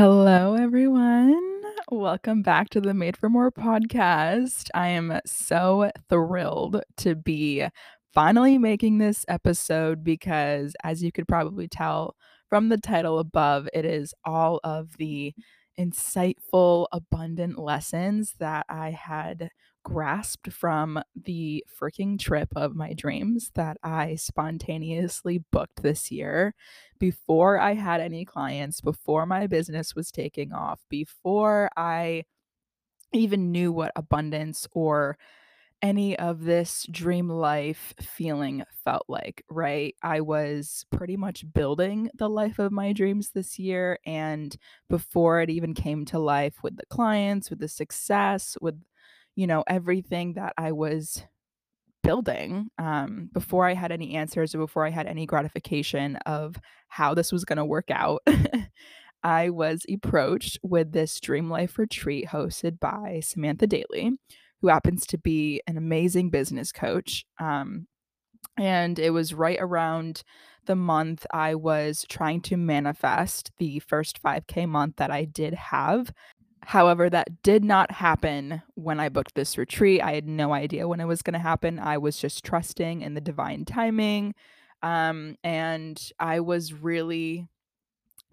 [0.00, 1.60] Hello, everyone.
[1.90, 4.70] Welcome back to the Made for More podcast.
[4.72, 7.66] I am so thrilled to be
[8.14, 12.16] finally making this episode because, as you could probably tell
[12.48, 15.34] from the title above, it is all of the
[15.78, 19.50] insightful, abundant lessons that I had
[19.84, 26.54] grasped from the freaking trip of my dreams that I spontaneously booked this year
[26.98, 32.24] before I had any clients, before my business was taking off, before I
[33.12, 35.16] even knew what abundance or
[35.82, 39.94] any of this dream life feeling felt like, right?
[40.02, 43.98] I was pretty much building the life of my dreams this year.
[44.04, 44.54] And
[44.90, 48.78] before it even came to life with the clients, with the success, with,
[49.40, 51.24] you know, everything that I was
[52.02, 56.56] building, um, before I had any answers or before I had any gratification of
[56.88, 58.20] how this was going to work out.
[59.22, 64.12] I was approached with this Dream Life retreat hosted by Samantha Daly,
[64.60, 67.24] who happens to be an amazing business coach.
[67.38, 67.86] Um,
[68.58, 70.22] and it was right around
[70.66, 76.12] the month I was trying to manifest the first 5K month that I did have.
[76.62, 80.02] However, that did not happen when I booked this retreat.
[80.02, 81.78] I had no idea when it was going to happen.
[81.78, 84.34] I was just trusting in the divine timing.
[84.82, 87.48] Um, and I was really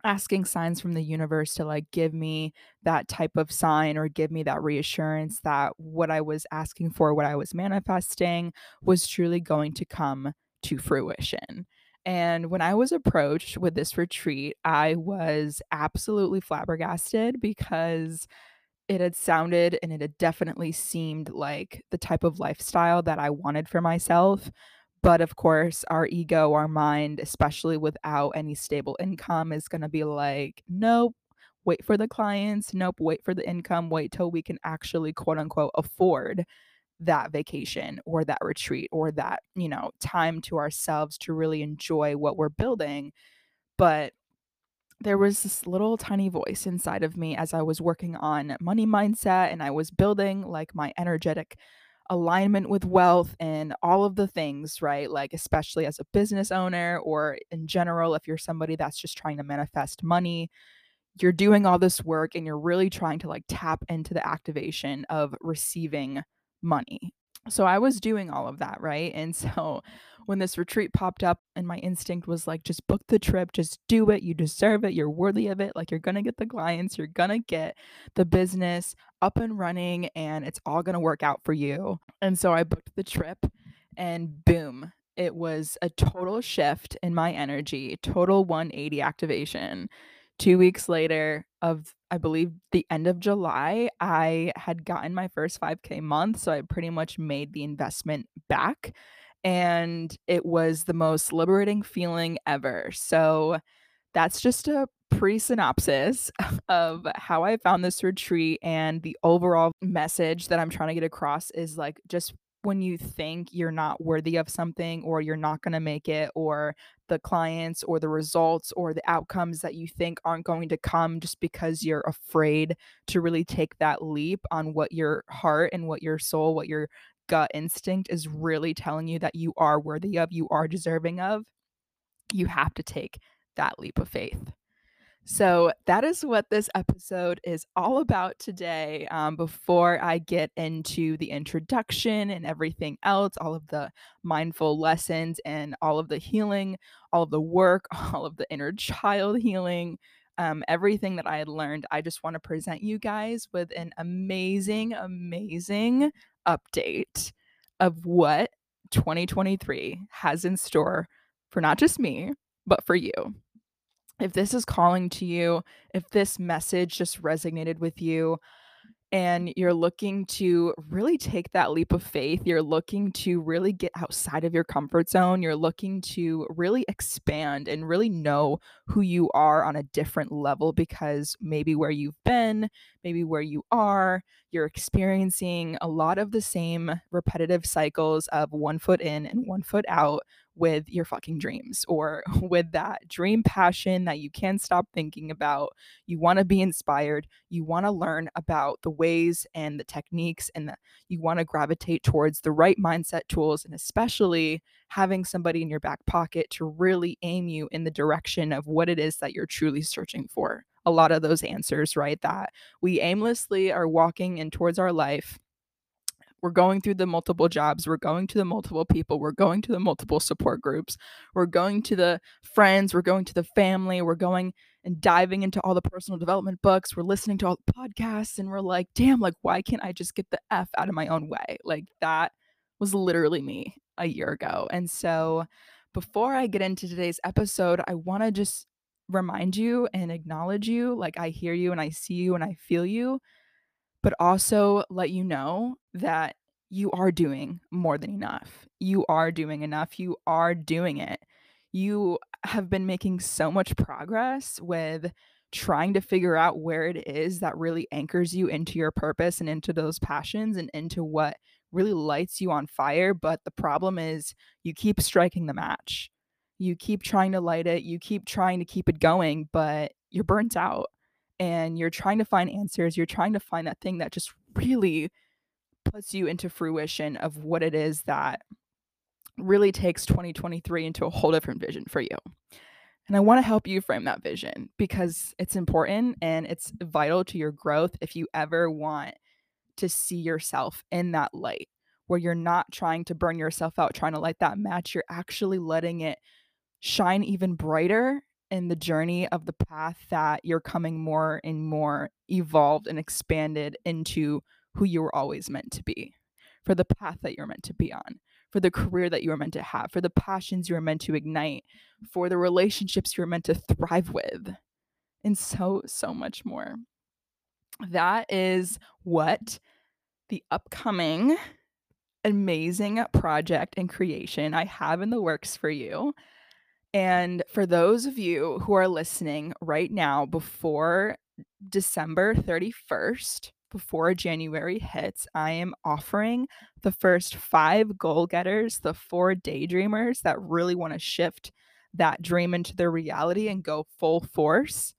[0.03, 4.31] asking signs from the universe to like give me that type of sign or give
[4.31, 9.39] me that reassurance that what I was asking for, what I was manifesting was truly
[9.39, 10.33] going to come
[10.63, 11.65] to fruition.
[12.07, 18.27] And when I was approached with this retreat, I was absolutely flabbergasted because
[18.87, 23.29] it had sounded and it had definitely seemed like the type of lifestyle that I
[23.29, 24.49] wanted for myself.
[25.03, 29.89] But of course, our ego, our mind, especially without any stable income, is going to
[29.89, 31.13] be like, nope,
[31.65, 32.73] wait for the clients.
[32.73, 33.89] Nope, wait for the income.
[33.89, 36.45] Wait till we can actually, quote unquote, afford
[36.99, 42.15] that vacation or that retreat or that, you know, time to ourselves to really enjoy
[42.17, 43.11] what we're building.
[43.77, 44.13] But
[44.99, 48.87] there was this little tiny voice inside of me as I was working on money
[48.87, 51.57] mindset and I was building like my energetic
[52.09, 55.11] alignment with wealth and all of the things, right?
[55.11, 59.37] Like, especially as a business owner or in general, if you're somebody that's just trying
[59.37, 60.49] to manifest money,
[61.21, 65.05] you're doing all this work and you're really trying to like tap into the activation
[65.09, 66.23] of receiving
[66.61, 67.13] money.
[67.49, 69.11] So I was doing all of that, right?
[69.15, 69.81] And so
[70.25, 73.79] when this retreat popped up and my instinct was like just book the trip, just
[73.87, 76.45] do it, you deserve it, you're worthy of it, like you're going to get the
[76.45, 77.77] clients, you're going to get
[78.15, 81.99] the business up and running and it's all going to work out for you.
[82.21, 83.37] And so I booked the trip
[83.95, 89.89] and boom, it was a total shift in my energy, total 180 activation.
[90.39, 95.59] 2 weeks later of I believe the end of July, I had gotten my first
[95.59, 98.93] 5K month, so I pretty much made the investment back,
[99.43, 102.89] and it was the most liberating feeling ever.
[102.93, 103.59] So
[104.13, 106.31] that's just a pre-synopsis
[106.69, 111.03] of how I found this retreat and the overall message that I'm trying to get
[111.03, 115.61] across is like just when you think you're not worthy of something or you're not
[115.61, 116.75] going to make it or
[117.07, 121.19] the clients or the results or the outcomes that you think aren't going to come
[121.19, 122.75] just because you're afraid
[123.07, 126.89] to really take that leap on what your heart and what your soul, what your
[127.27, 131.43] gut instinct is really telling you that you are worthy of, you are deserving of,
[132.33, 133.19] you have to take
[133.55, 134.51] that leap of faith.
[135.29, 139.09] So, that is what this episode is all about today.
[139.11, 143.91] Um, before I get into the introduction and everything else, all of the
[144.23, 146.77] mindful lessons and all of the healing,
[147.11, 149.97] all of the work, all of the inner child healing,
[150.37, 153.91] um, everything that I had learned, I just want to present you guys with an
[153.97, 156.13] amazing, amazing
[156.47, 157.33] update
[157.81, 158.49] of what
[158.91, 161.09] 2023 has in store
[161.51, 162.31] for not just me,
[162.65, 163.11] but for you
[164.19, 165.63] if this is calling to you,
[165.93, 168.37] if this message just resonated with you,
[169.11, 173.91] and you're looking to really take that leap of faith, you're looking to really get
[173.95, 179.29] outside of your comfort zone, you're looking to really expand and really know who you
[179.33, 182.69] are on a different level because maybe where you've been,
[183.03, 188.77] maybe where you are, you're experiencing a lot of the same repetitive cycles of one
[188.77, 190.21] foot in and one foot out
[190.57, 195.73] with your fucking dreams or with that dream passion that you can't stop thinking about.
[196.05, 197.27] You want to be inspired.
[197.49, 200.75] You want to learn about the ways and the techniques, and the,
[201.07, 205.79] you want to gravitate towards the right mindset tools, and especially having somebody in your
[205.79, 209.45] back pocket to really aim you in the direction of what it is that you're
[209.45, 210.63] truly searching for.
[210.85, 212.19] A lot of those answers, right?
[212.21, 212.51] That
[212.81, 215.37] we aimlessly are walking in towards our life
[216.41, 219.71] we're going through the multiple jobs, we're going to the multiple people, we're going to
[219.71, 220.97] the multiple support groups,
[221.33, 224.53] we're going to the friends, we're going to the family, we're going
[224.83, 228.49] and diving into all the personal development books, we're listening to all the podcasts, and
[228.49, 231.27] we're like, damn, like, why can't I just get the F out of my own
[231.27, 231.57] way?
[231.65, 232.31] Like, that
[232.79, 234.67] was literally me a year ago.
[234.71, 235.45] And so,
[235.93, 238.67] before I get into today's episode, I want to just
[239.09, 240.95] remind you and acknowledge you.
[240.95, 243.19] Like, I hear you and I see you and I feel you
[244.07, 246.37] but also let you know that
[246.69, 248.65] you are doing more than enough.
[248.79, 249.99] You are doing enough.
[249.99, 251.19] You are doing it.
[251.73, 255.11] You have been making so much progress with
[255.51, 259.49] trying to figure out where it is that really anchors you into your purpose and
[259.49, 261.35] into those passions and into what
[261.73, 263.13] really lights you on fire.
[263.13, 264.33] But the problem is
[264.63, 266.11] you keep striking the match.
[266.59, 270.23] You keep trying to light it, you keep trying to keep it going, but you're
[270.23, 270.85] burnt out
[271.39, 272.97] and you're trying to find answers.
[272.97, 275.09] You're trying to find that thing that just really
[275.85, 278.41] puts you into fruition of what it is that
[279.37, 282.17] really takes 2023 into a whole different vision for you.
[283.07, 287.23] And I want to help you frame that vision because it's important and it's vital
[287.25, 289.15] to your growth if you ever want
[289.77, 291.69] to see yourself in that light
[292.07, 294.93] where you're not trying to burn yourself out, trying to light that match.
[294.93, 296.17] You're actually letting it
[296.79, 302.09] shine even brighter in the journey of the path that you're coming more and more
[302.29, 304.41] evolved and expanded into
[304.75, 306.13] who you were always meant to be,
[306.63, 308.19] for the path that you're meant to be on,
[308.51, 311.01] for the career that you were meant to have, for the passions you were meant
[311.01, 311.63] to ignite,
[312.11, 314.55] for the relationships you were meant to thrive with,
[315.23, 316.75] and so, so much more.
[317.89, 319.59] That is what
[320.29, 321.37] the upcoming
[322.23, 326.13] amazing project and creation I have in the works for you
[326.93, 331.17] and for those of you who are listening right now before
[331.69, 336.47] December 31st, before January hits, I am offering
[336.81, 341.51] the first five goal getters, the four daydreamers that really want to shift
[341.93, 344.93] that dream into their reality and go full force,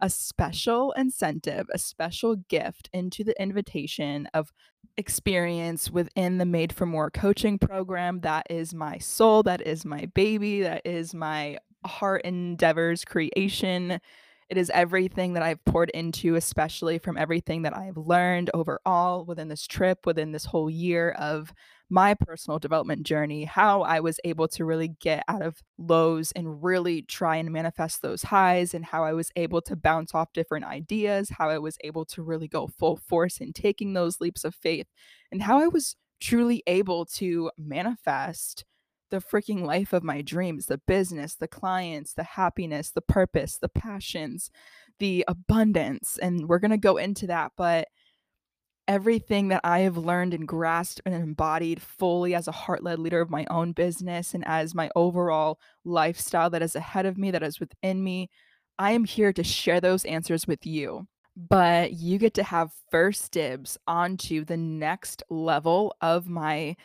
[0.00, 4.52] a special incentive, a special gift into the invitation of
[4.96, 8.20] experience within the Made for More coaching program.
[8.20, 14.00] That is my soul, that is my baby, that is my heart endeavors creation.
[14.50, 19.48] It is everything that I've poured into, especially from everything that I've learned overall within
[19.48, 21.52] this trip, within this whole year of
[21.88, 26.62] my personal development journey, how I was able to really get out of lows and
[26.62, 30.66] really try and manifest those highs, and how I was able to bounce off different
[30.66, 34.54] ideas, how I was able to really go full force in taking those leaps of
[34.54, 34.86] faith,
[35.32, 38.64] and how I was truly able to manifest
[39.10, 43.68] the freaking life of my dreams the business, the clients, the happiness, the purpose, the
[43.68, 44.50] passions,
[44.98, 46.18] the abundance.
[46.20, 47.52] And we're going to go into that.
[47.56, 47.88] But
[48.86, 53.20] everything that I have learned and grasped and embodied fully as a heart led leader
[53.20, 57.42] of my own business and as my overall lifestyle that is ahead of me, that
[57.42, 58.30] is within me.
[58.78, 61.06] I am here to share those answers with you.
[61.36, 66.76] But you get to have first dibs onto the next level of my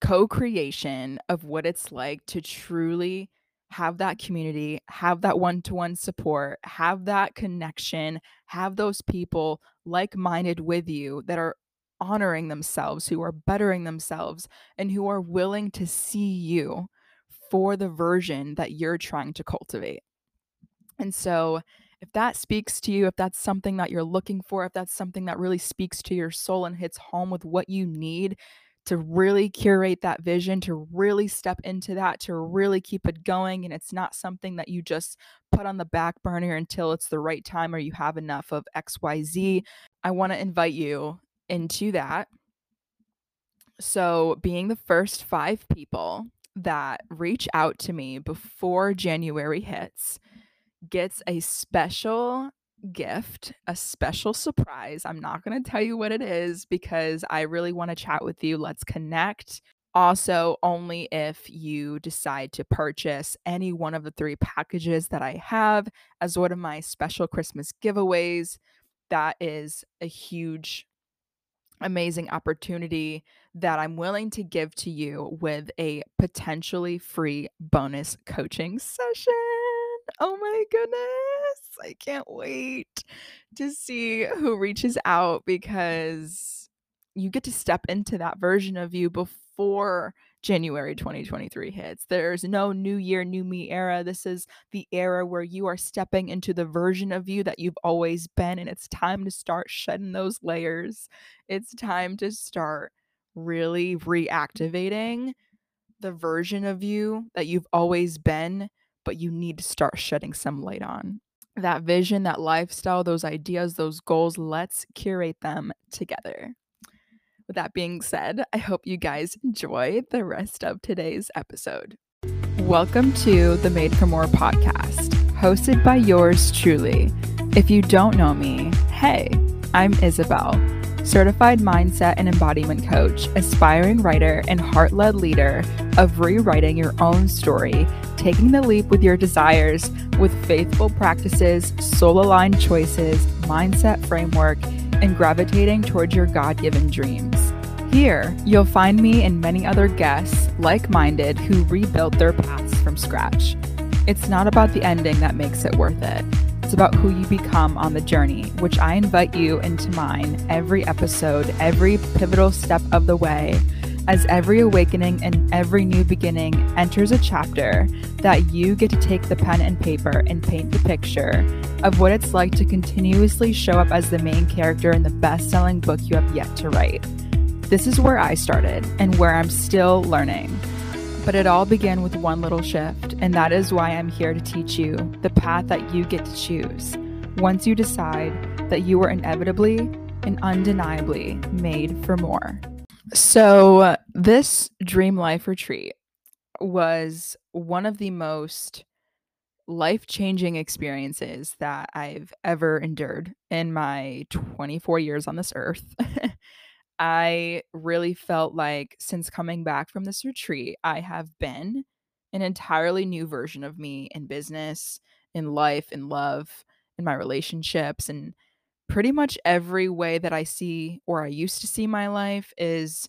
[0.00, 3.30] co creation of what it's like to truly
[3.70, 9.60] have that community, have that one to one support, have that connection, have those people
[9.84, 11.56] like minded with you that are
[12.00, 16.88] honoring themselves, who are bettering themselves, and who are willing to see you
[17.50, 20.02] for the version that you're trying to cultivate.
[20.98, 21.60] And so,
[22.00, 25.26] if that speaks to you, if that's something that you're looking for, if that's something
[25.26, 28.38] that really speaks to your soul and hits home with what you need
[28.86, 33.64] to really curate that vision, to really step into that, to really keep it going.
[33.64, 35.16] And it's not something that you just
[35.52, 38.66] put on the back burner until it's the right time or you have enough of
[38.76, 39.62] XYZ.
[40.02, 42.28] I want to invite you into that.
[43.78, 50.18] So, being the first five people that reach out to me before January hits
[50.88, 52.50] gets a special
[52.92, 55.02] gift, a special surprise.
[55.04, 58.24] I'm not going to tell you what it is because I really want to chat
[58.24, 58.58] with you.
[58.58, 59.62] Let's connect.
[59.94, 65.40] Also, only if you decide to purchase any one of the three packages that I
[65.44, 65.88] have
[66.20, 68.58] as one of my special Christmas giveaways.
[69.10, 70.86] That is a huge
[71.80, 78.78] amazing opportunity that I'm willing to give to you with a potentially free bonus coaching
[78.78, 79.59] session.
[80.18, 81.68] Oh my goodness.
[81.82, 83.04] I can't wait
[83.56, 86.68] to see who reaches out because
[87.14, 92.06] you get to step into that version of you before January 2023 hits.
[92.08, 94.02] There's no new year, new me era.
[94.04, 97.78] This is the era where you are stepping into the version of you that you've
[97.84, 98.58] always been.
[98.58, 101.08] And it's time to start shedding those layers.
[101.48, 102.92] It's time to start
[103.34, 105.32] really reactivating
[106.00, 108.68] the version of you that you've always been,
[109.04, 111.20] but you need to start shedding some light on.
[111.56, 116.54] That vision, that lifestyle, those ideas, those goals, let's curate them together.
[117.46, 121.96] With that being said, I hope you guys enjoy the rest of today's episode.
[122.60, 127.12] Welcome to the Made for More podcast, hosted by yours truly.
[127.56, 129.28] If you don't know me, hey,
[129.74, 130.52] I'm Isabel,
[131.04, 135.62] certified mindset and embodiment coach, aspiring writer, and heart led leader
[135.98, 142.20] of rewriting your own story, taking the leap with your desires with faithful practices, soul
[142.20, 144.58] aligned choices, mindset framework,
[145.02, 147.52] and gravitating towards your God given dreams.
[147.92, 152.96] Here, you'll find me and many other guests, like minded, who rebuilt their paths from
[152.96, 153.56] scratch.
[154.06, 156.24] It's not about the ending that makes it worth it.
[156.70, 160.86] It's about who you become on the journey, which I invite you into mine every
[160.86, 163.60] episode, every pivotal step of the way,
[164.06, 169.22] as every awakening and every new beginning enters a chapter that you get to take
[169.22, 171.44] the pen and paper and paint the picture
[171.82, 175.50] of what it's like to continuously show up as the main character in the best
[175.50, 177.04] selling book you have yet to write.
[177.62, 180.56] This is where I started and where I'm still learning.
[181.30, 184.40] But it all began with one little shift, and that is why I'm here to
[184.40, 186.96] teach you the path that you get to choose
[187.36, 188.32] once you decide
[188.68, 189.78] that you are inevitably
[190.24, 192.60] and undeniably made for more.
[193.14, 195.92] So, this Dream Life retreat
[196.60, 198.84] was one of the most
[199.68, 205.94] life changing experiences that I've ever endured in my 24 years on this earth.
[207.00, 211.86] I really felt like since coming back from this retreat, I have been
[212.34, 215.00] an entirely new version of me in business,
[215.34, 216.64] in life, in love,
[216.98, 218.34] in my relationships, and
[218.88, 223.08] pretty much every way that I see or I used to see my life is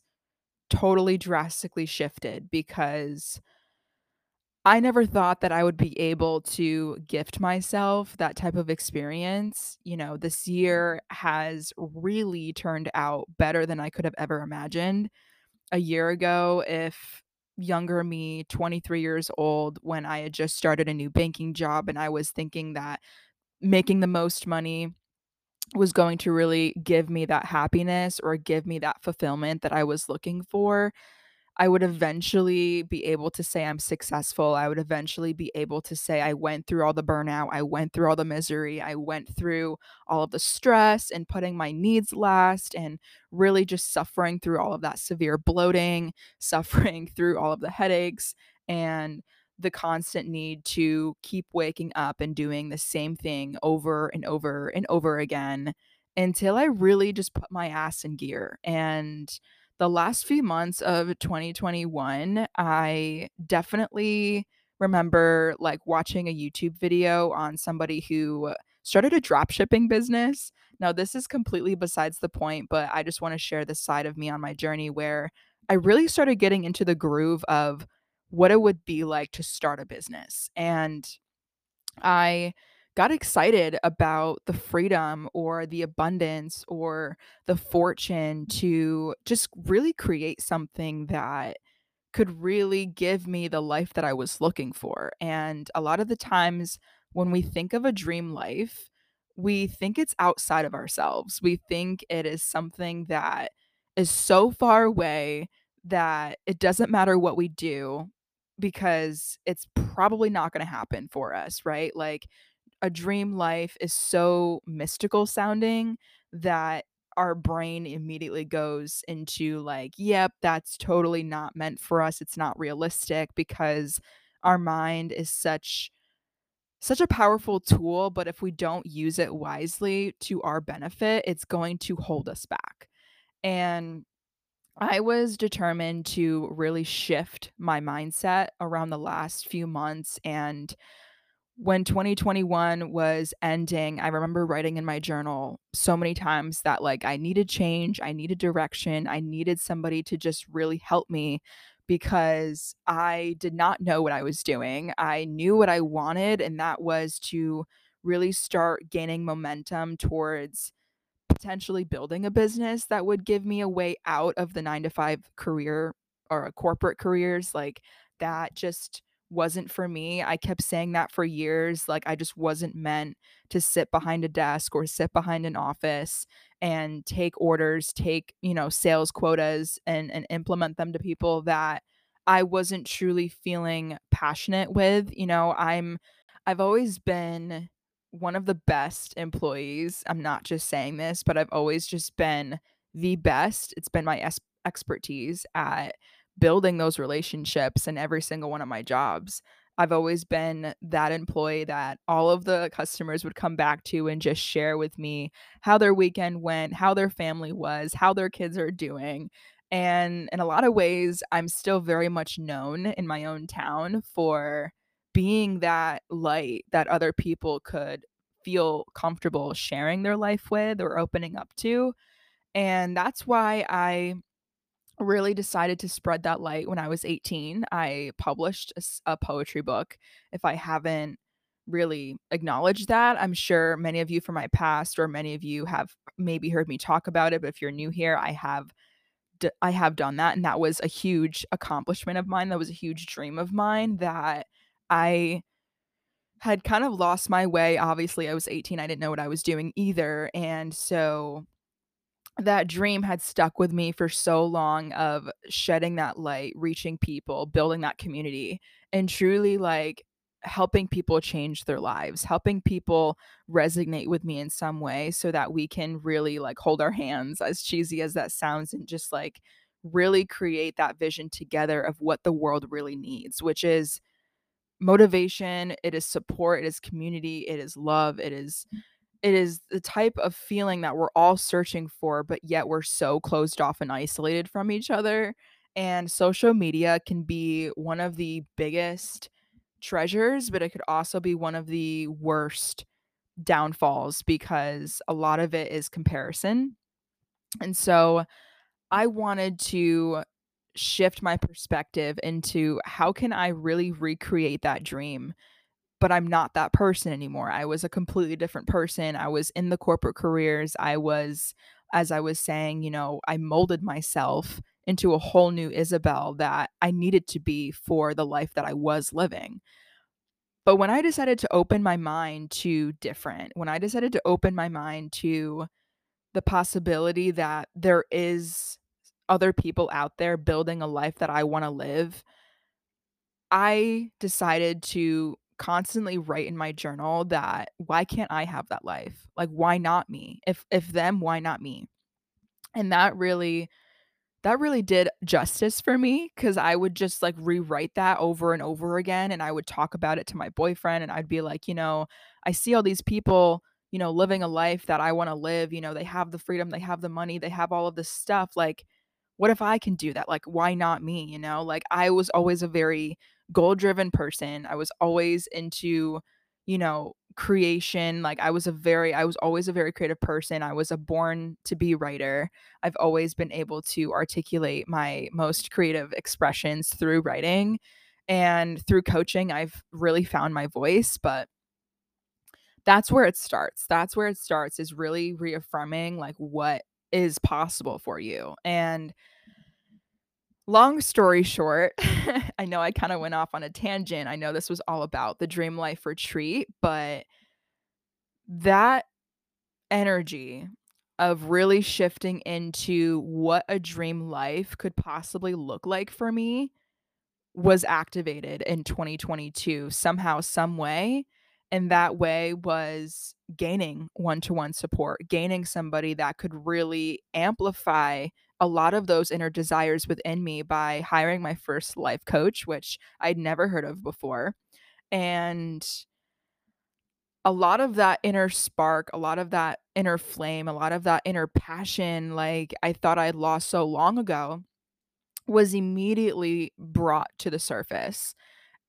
[0.69, 3.41] totally drastically shifted because
[4.63, 9.79] I never thought that I would be able to gift myself that type of experience.
[9.83, 15.09] You know, this year has really turned out better than I could have ever imagined.
[15.71, 17.23] A year ago, if
[17.57, 21.97] younger me, 23 years old, when I had just started a new banking job and
[21.97, 22.99] I was thinking that
[23.61, 24.93] making the most money
[25.75, 29.83] was going to really give me that happiness or give me that fulfillment that I
[29.85, 30.93] was looking for,
[31.61, 34.55] I would eventually be able to say I'm successful.
[34.55, 37.93] I would eventually be able to say I went through all the burnout, I went
[37.93, 39.77] through all the misery, I went through
[40.07, 42.97] all of the stress and putting my needs last and
[43.29, 48.33] really just suffering through all of that severe bloating, suffering through all of the headaches
[48.67, 49.21] and
[49.59, 54.69] the constant need to keep waking up and doing the same thing over and over
[54.69, 55.75] and over again
[56.17, 58.57] until I really just put my ass in gear.
[58.63, 59.31] And
[59.81, 64.45] the last few months of 2021, I definitely
[64.79, 70.51] remember like watching a YouTube video on somebody who started a drop shipping business.
[70.79, 74.05] Now, this is completely besides the point, but I just want to share this side
[74.05, 75.31] of me on my journey where
[75.67, 77.88] I really started getting into the groove of
[78.29, 80.51] what it would be like to start a business.
[80.55, 81.07] And
[82.03, 82.53] I
[82.95, 87.17] got excited about the freedom or the abundance or
[87.48, 91.57] the fortune to just really create something that
[92.13, 95.12] could really give me the life that I was looking for.
[95.21, 96.79] And a lot of the times
[97.13, 98.89] when we think of a dream life,
[99.38, 101.39] we think it's outside of ourselves.
[101.41, 103.53] We think it is something that
[103.95, 105.48] is so far away
[105.86, 108.10] that it doesn't matter what we do
[108.60, 111.95] because it's probably not going to happen for us, right?
[111.95, 112.27] Like
[112.81, 115.97] a dream life is so mystical sounding
[116.33, 116.85] that
[117.17, 122.21] our brain immediately goes into like, yep, that's totally not meant for us.
[122.21, 124.00] It's not realistic because
[124.43, 125.91] our mind is such
[126.79, 131.45] such a powerful tool, but if we don't use it wisely to our benefit, it's
[131.45, 132.88] going to hold us back.
[133.43, 134.05] And
[134.77, 140.73] I was determined to really shift my mindset around the last few months and
[141.58, 147.05] when 2021 was ending, I remember writing in my journal so many times that, like,
[147.05, 151.39] I needed change, I needed direction, I needed somebody to just really help me
[151.88, 154.93] because I did not know what I was doing.
[154.98, 157.65] I knew what I wanted, and that was to
[158.03, 160.72] really start gaining momentum towards
[161.29, 164.89] potentially building a business that would give me a way out of the 9 to
[164.89, 165.96] 5 career
[166.29, 167.81] or a corporate careers, like,
[168.20, 170.23] that just wasn't for me.
[170.23, 173.17] I kept saying that for years, like, I just wasn't meant
[173.50, 176.27] to sit behind a desk or sit behind an office
[176.61, 181.83] and take orders, take, you know, sales quotas and and implement them to people that
[182.27, 185.97] I wasn't truly feeling passionate with, you know, I'm
[186.45, 187.69] I've always been
[188.11, 190.03] one of the best employees.
[190.07, 192.59] I'm not just saying this, but I've always just been
[192.93, 193.73] the best.
[193.77, 195.95] It's been my es- expertise at
[196.41, 199.41] building those relationships in every single one of my jobs.
[199.77, 204.21] I've always been that employee that all of the customers would come back to and
[204.21, 205.31] just share with me
[205.62, 209.29] how their weekend went, how their family was, how their kids are doing.
[209.71, 214.03] And in a lot of ways, I'm still very much known in my own town
[214.13, 214.74] for
[215.13, 218.05] being that light that other people could
[218.43, 221.93] feel comfortable sharing their life with or opening up to.
[222.53, 224.15] And that's why I
[225.01, 227.65] really decided to spread that light when I was 18.
[227.72, 228.74] I published
[229.05, 229.98] a poetry book.
[230.31, 231.20] If I haven't
[231.67, 235.65] really acknowledged that, I'm sure many of you from my past or many of you
[235.65, 238.74] have maybe heard me talk about it, but if you're new here, I have
[239.39, 242.50] d- I have done that and that was a huge accomplishment of mine.
[242.50, 244.48] That was a huge dream of mine that
[244.89, 245.43] I
[246.39, 247.77] had kind of lost my way.
[247.77, 248.79] Obviously, I was 18.
[248.79, 250.31] I didn't know what I was doing either.
[250.34, 251.46] And so
[252.45, 257.45] that dream had stuck with me for so long of shedding that light, reaching people,
[257.45, 258.60] building that community,
[258.91, 260.03] and truly like
[260.43, 263.17] helping people change their lives, helping people
[263.50, 267.41] resonate with me in some way so that we can really like hold our hands,
[267.41, 269.39] as cheesy as that sounds, and just like
[269.83, 274.01] really create that vision together of what the world really needs, which is
[274.79, 278.65] motivation, it is support, it is community, it is love, it is
[279.23, 283.19] it is the type of feeling that we're all searching for, but yet we're so
[283.19, 285.35] closed off and isolated from each other.
[285.75, 289.29] And social media can be one of the biggest
[289.81, 292.85] treasures, but it could also be one of the worst
[293.43, 296.75] downfalls because a lot of it is comparison.
[297.61, 298.25] And so
[298.91, 300.24] I wanted to
[300.75, 305.33] shift my perspective into how can I really recreate that dream
[306.01, 307.50] but I'm not that person anymore.
[307.51, 309.16] I was a completely different person.
[309.16, 310.75] I was in the corporate careers.
[310.79, 311.53] I was,
[311.94, 316.72] as I was saying, you know, I molded myself into a whole new Isabel that
[316.81, 319.61] I needed to be for the life that I was living.
[320.66, 324.55] But when I decided to open my mind to different, when I decided to open
[324.55, 325.68] my mind to
[326.33, 328.79] the possibility that there is
[329.29, 332.24] other people out there building a life that I want to live,
[333.51, 339.27] I decided to constantly write in my journal that why can't I have that life?
[339.37, 340.39] Like why not me?
[340.47, 341.85] If if them, why not me?
[342.74, 343.69] And that really
[344.41, 348.63] that really did justice for me because I would just like rewrite that over and
[348.63, 349.31] over again.
[349.31, 352.07] And I would talk about it to my boyfriend and I'd be like, you know,
[352.43, 355.71] I see all these people, you know, living a life that I want to live.
[355.71, 358.09] You know, they have the freedom, they have the money, they have all of this
[358.09, 358.53] stuff.
[358.55, 358.83] Like,
[359.37, 360.27] what if I can do that?
[360.27, 361.25] Like, why not me?
[361.25, 363.19] You know, like I was always a very
[363.51, 364.66] goal driven person.
[364.70, 366.20] I was always into,
[366.66, 368.22] you know, creation.
[368.22, 370.64] Like, I was a very, I was always a very creative person.
[370.64, 372.50] I was a born to be writer
[372.83, 377.79] I've always been able to articulate my most creative expressions through writing.
[378.27, 381.48] And through coaching, I've really found my voice, but
[382.85, 383.85] that's where it starts.
[383.87, 388.55] That's where it starts is really reaffirming like what is possible for you.
[388.64, 389.14] And
[390.72, 391.94] long story short,
[392.57, 394.27] I know I kind of went off on a tangent.
[394.27, 397.25] I know this was all about the Dream Life retreat, but
[398.48, 399.05] that
[399.90, 400.68] energy
[401.20, 406.72] of really shifting into what a dream life could possibly look like for me
[407.53, 411.25] was activated in 2022 somehow some way
[411.70, 418.25] and that way was gaining one-to-one support gaining somebody that could really amplify
[418.61, 423.00] a lot of those inner desires within me by hiring my first life coach which
[423.21, 424.55] I'd never heard of before
[425.11, 425.87] and
[427.43, 431.03] a lot of that inner spark, a lot of that inner flame, a lot of
[431.03, 434.63] that inner passion, like I thought I'd lost so long ago,
[435.47, 438.35] was immediately brought to the surface.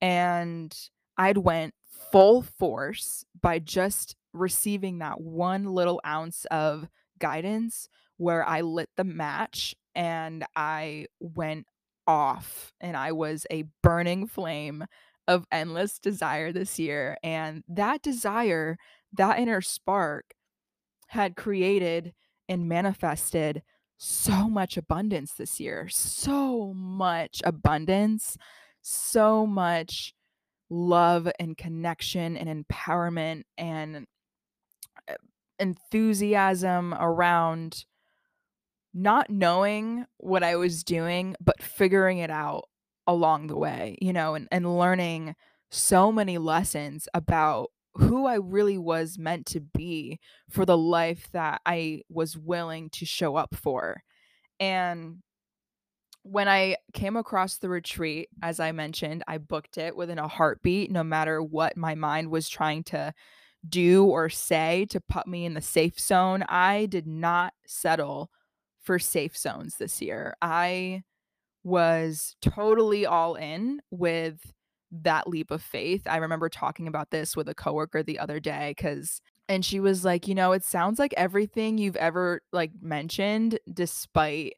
[0.01, 0.77] And
[1.19, 1.75] I'd went
[2.13, 9.05] full force by just receiving that one little ounce of guidance where I lit the
[9.05, 11.67] match and I went
[12.07, 14.85] off and I was a burning flame
[15.29, 17.17] of endless desire this year.
[17.23, 18.77] And that desire,
[19.15, 20.35] that inner spark,
[21.09, 22.15] had created
[22.49, 23.63] and manifested
[23.99, 25.89] so much abundance this year.
[25.89, 28.37] So much abundance,
[28.81, 30.15] so much
[30.71, 34.07] love and connection and empowerment and
[35.09, 35.15] uh,
[35.59, 37.85] enthusiasm around
[38.95, 42.65] not knowing what I was doing, but figuring it out
[43.07, 45.35] along the way, you know, and, and learning
[45.71, 50.19] so many lessons about who I really was meant to be
[50.51, 54.03] for the life that I was willing to show up for.
[54.61, 55.19] And
[56.23, 60.91] when I came across the retreat, as I mentioned, I booked it within a heartbeat,
[60.91, 63.13] no matter what my mind was trying to
[63.69, 66.45] do or say to put me in the safe zone.
[66.49, 68.31] I did not settle
[68.83, 70.35] for safe zones this year.
[70.43, 71.03] I
[71.65, 74.53] was totally all in with
[74.91, 76.03] that leap of faith.
[76.07, 80.05] I remember talking about this with a coworker the other day cuz and she was
[80.05, 84.55] like, "You know, it sounds like everything you've ever like mentioned despite,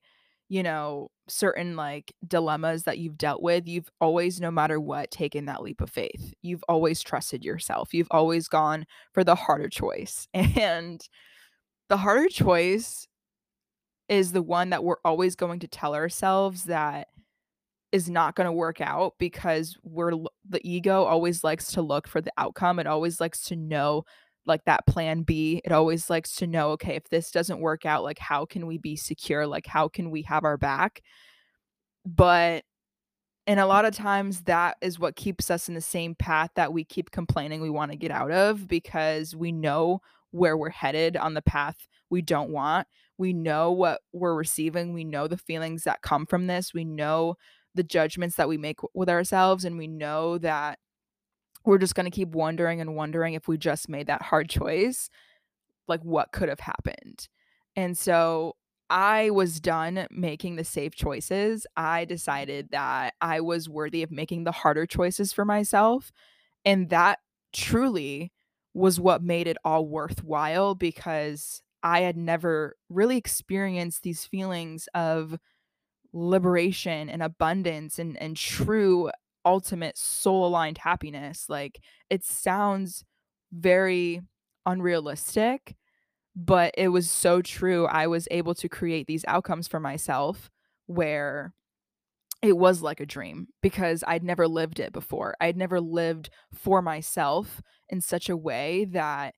[0.49, 5.47] you know, certain like dilemmas that you've dealt with, you've always no matter what taken
[5.47, 6.35] that leap of faith.
[6.43, 7.95] You've always trusted yourself.
[7.95, 11.01] You've always gone for the harder choice." And
[11.89, 13.07] the harder choice
[14.09, 17.09] is the one that we're always going to tell ourselves that
[17.93, 20.13] is not going to work out because we're
[20.49, 22.79] the ego always likes to look for the outcome.
[22.79, 24.05] It always likes to know
[24.47, 25.63] like that plan B.
[25.65, 28.79] It always likes to know, okay, if this doesn't work out, like how can we
[28.79, 29.47] be secure?
[29.47, 31.03] Like how can we have our back?
[32.05, 32.65] But
[33.47, 36.73] and a lot of times that is what keeps us in the same path that
[36.73, 41.17] we keep complaining we want to get out of because we know where we're headed
[41.17, 41.77] on the path
[42.11, 42.87] we don't want.
[43.19, 44.93] We know what we're receiving.
[44.93, 46.75] We know the feelings that come from this.
[46.75, 47.37] We know
[47.75, 49.65] the judgments that we make with ourselves.
[49.65, 50.79] And we know that
[51.65, 55.11] we're just going to keep wondering and wondering if we just made that hard choice,
[55.89, 57.29] like what could have happened.
[57.77, 58.57] And so
[58.91, 61.67] I was done making the safe choices.
[61.77, 66.13] I decided that I was worthy of making the harder choices for myself.
[66.65, 67.19] And that
[67.53, 68.33] truly
[68.75, 75.39] was what made it all worthwhile because I had never really experienced these feelings of
[76.13, 79.11] liberation and abundance and and true
[79.45, 81.49] ultimate soul aligned happiness.
[81.49, 83.05] Like it sounds
[83.53, 84.21] very
[84.67, 85.77] unrealistic,
[86.37, 87.87] but it was so true.
[87.87, 90.51] I was able to create these outcomes for myself
[90.87, 91.55] where
[92.43, 95.35] it was like a dream because I'd never lived it before.
[95.41, 99.35] I'd never lived for myself in such a way that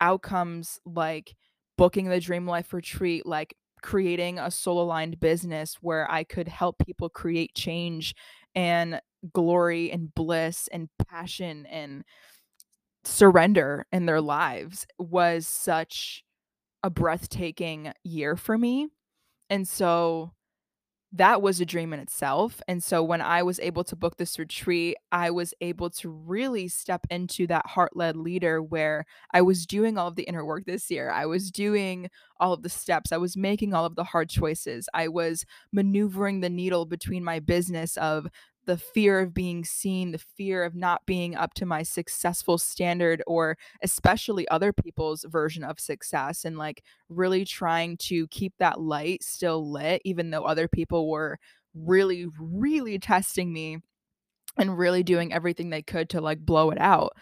[0.00, 1.36] outcomes like
[1.78, 6.78] booking the Dream Life retreat, like creating a soul aligned business where I could help
[6.84, 8.14] people create change
[8.54, 9.00] and
[9.32, 12.04] glory and bliss and passion and
[13.04, 16.24] surrender in their lives was such
[16.82, 18.88] a breathtaking year for me.
[19.50, 20.32] And so
[21.16, 22.60] that was a dream in itself.
[22.68, 26.68] And so when I was able to book this retreat, I was able to really
[26.68, 30.64] step into that heart led leader where I was doing all of the inner work
[30.66, 31.10] this year.
[31.10, 33.12] I was doing all of the steps.
[33.12, 34.88] I was making all of the hard choices.
[34.94, 38.26] I was maneuvering the needle between my business of
[38.66, 43.22] the fear of being seen, the fear of not being up to my successful standard,
[43.26, 49.22] or especially other people's version of success, and like really trying to keep that light
[49.22, 51.38] still lit, even though other people were
[51.74, 53.78] really, really testing me
[54.58, 57.12] and really doing everything they could to like blow it out.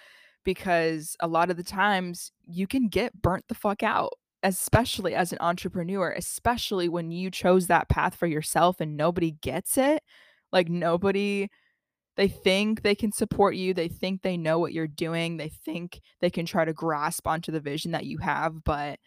[0.44, 4.12] Because a lot of the times you can get burnt the fuck out
[4.44, 9.78] especially as an entrepreneur, especially when you chose that path for yourself and nobody gets
[9.78, 10.02] it,
[10.54, 11.48] like nobody
[12.16, 13.74] they think they can support you.
[13.74, 15.36] They think they know what you're doing.
[15.36, 19.00] They think they can try to grasp onto the vision that you have, but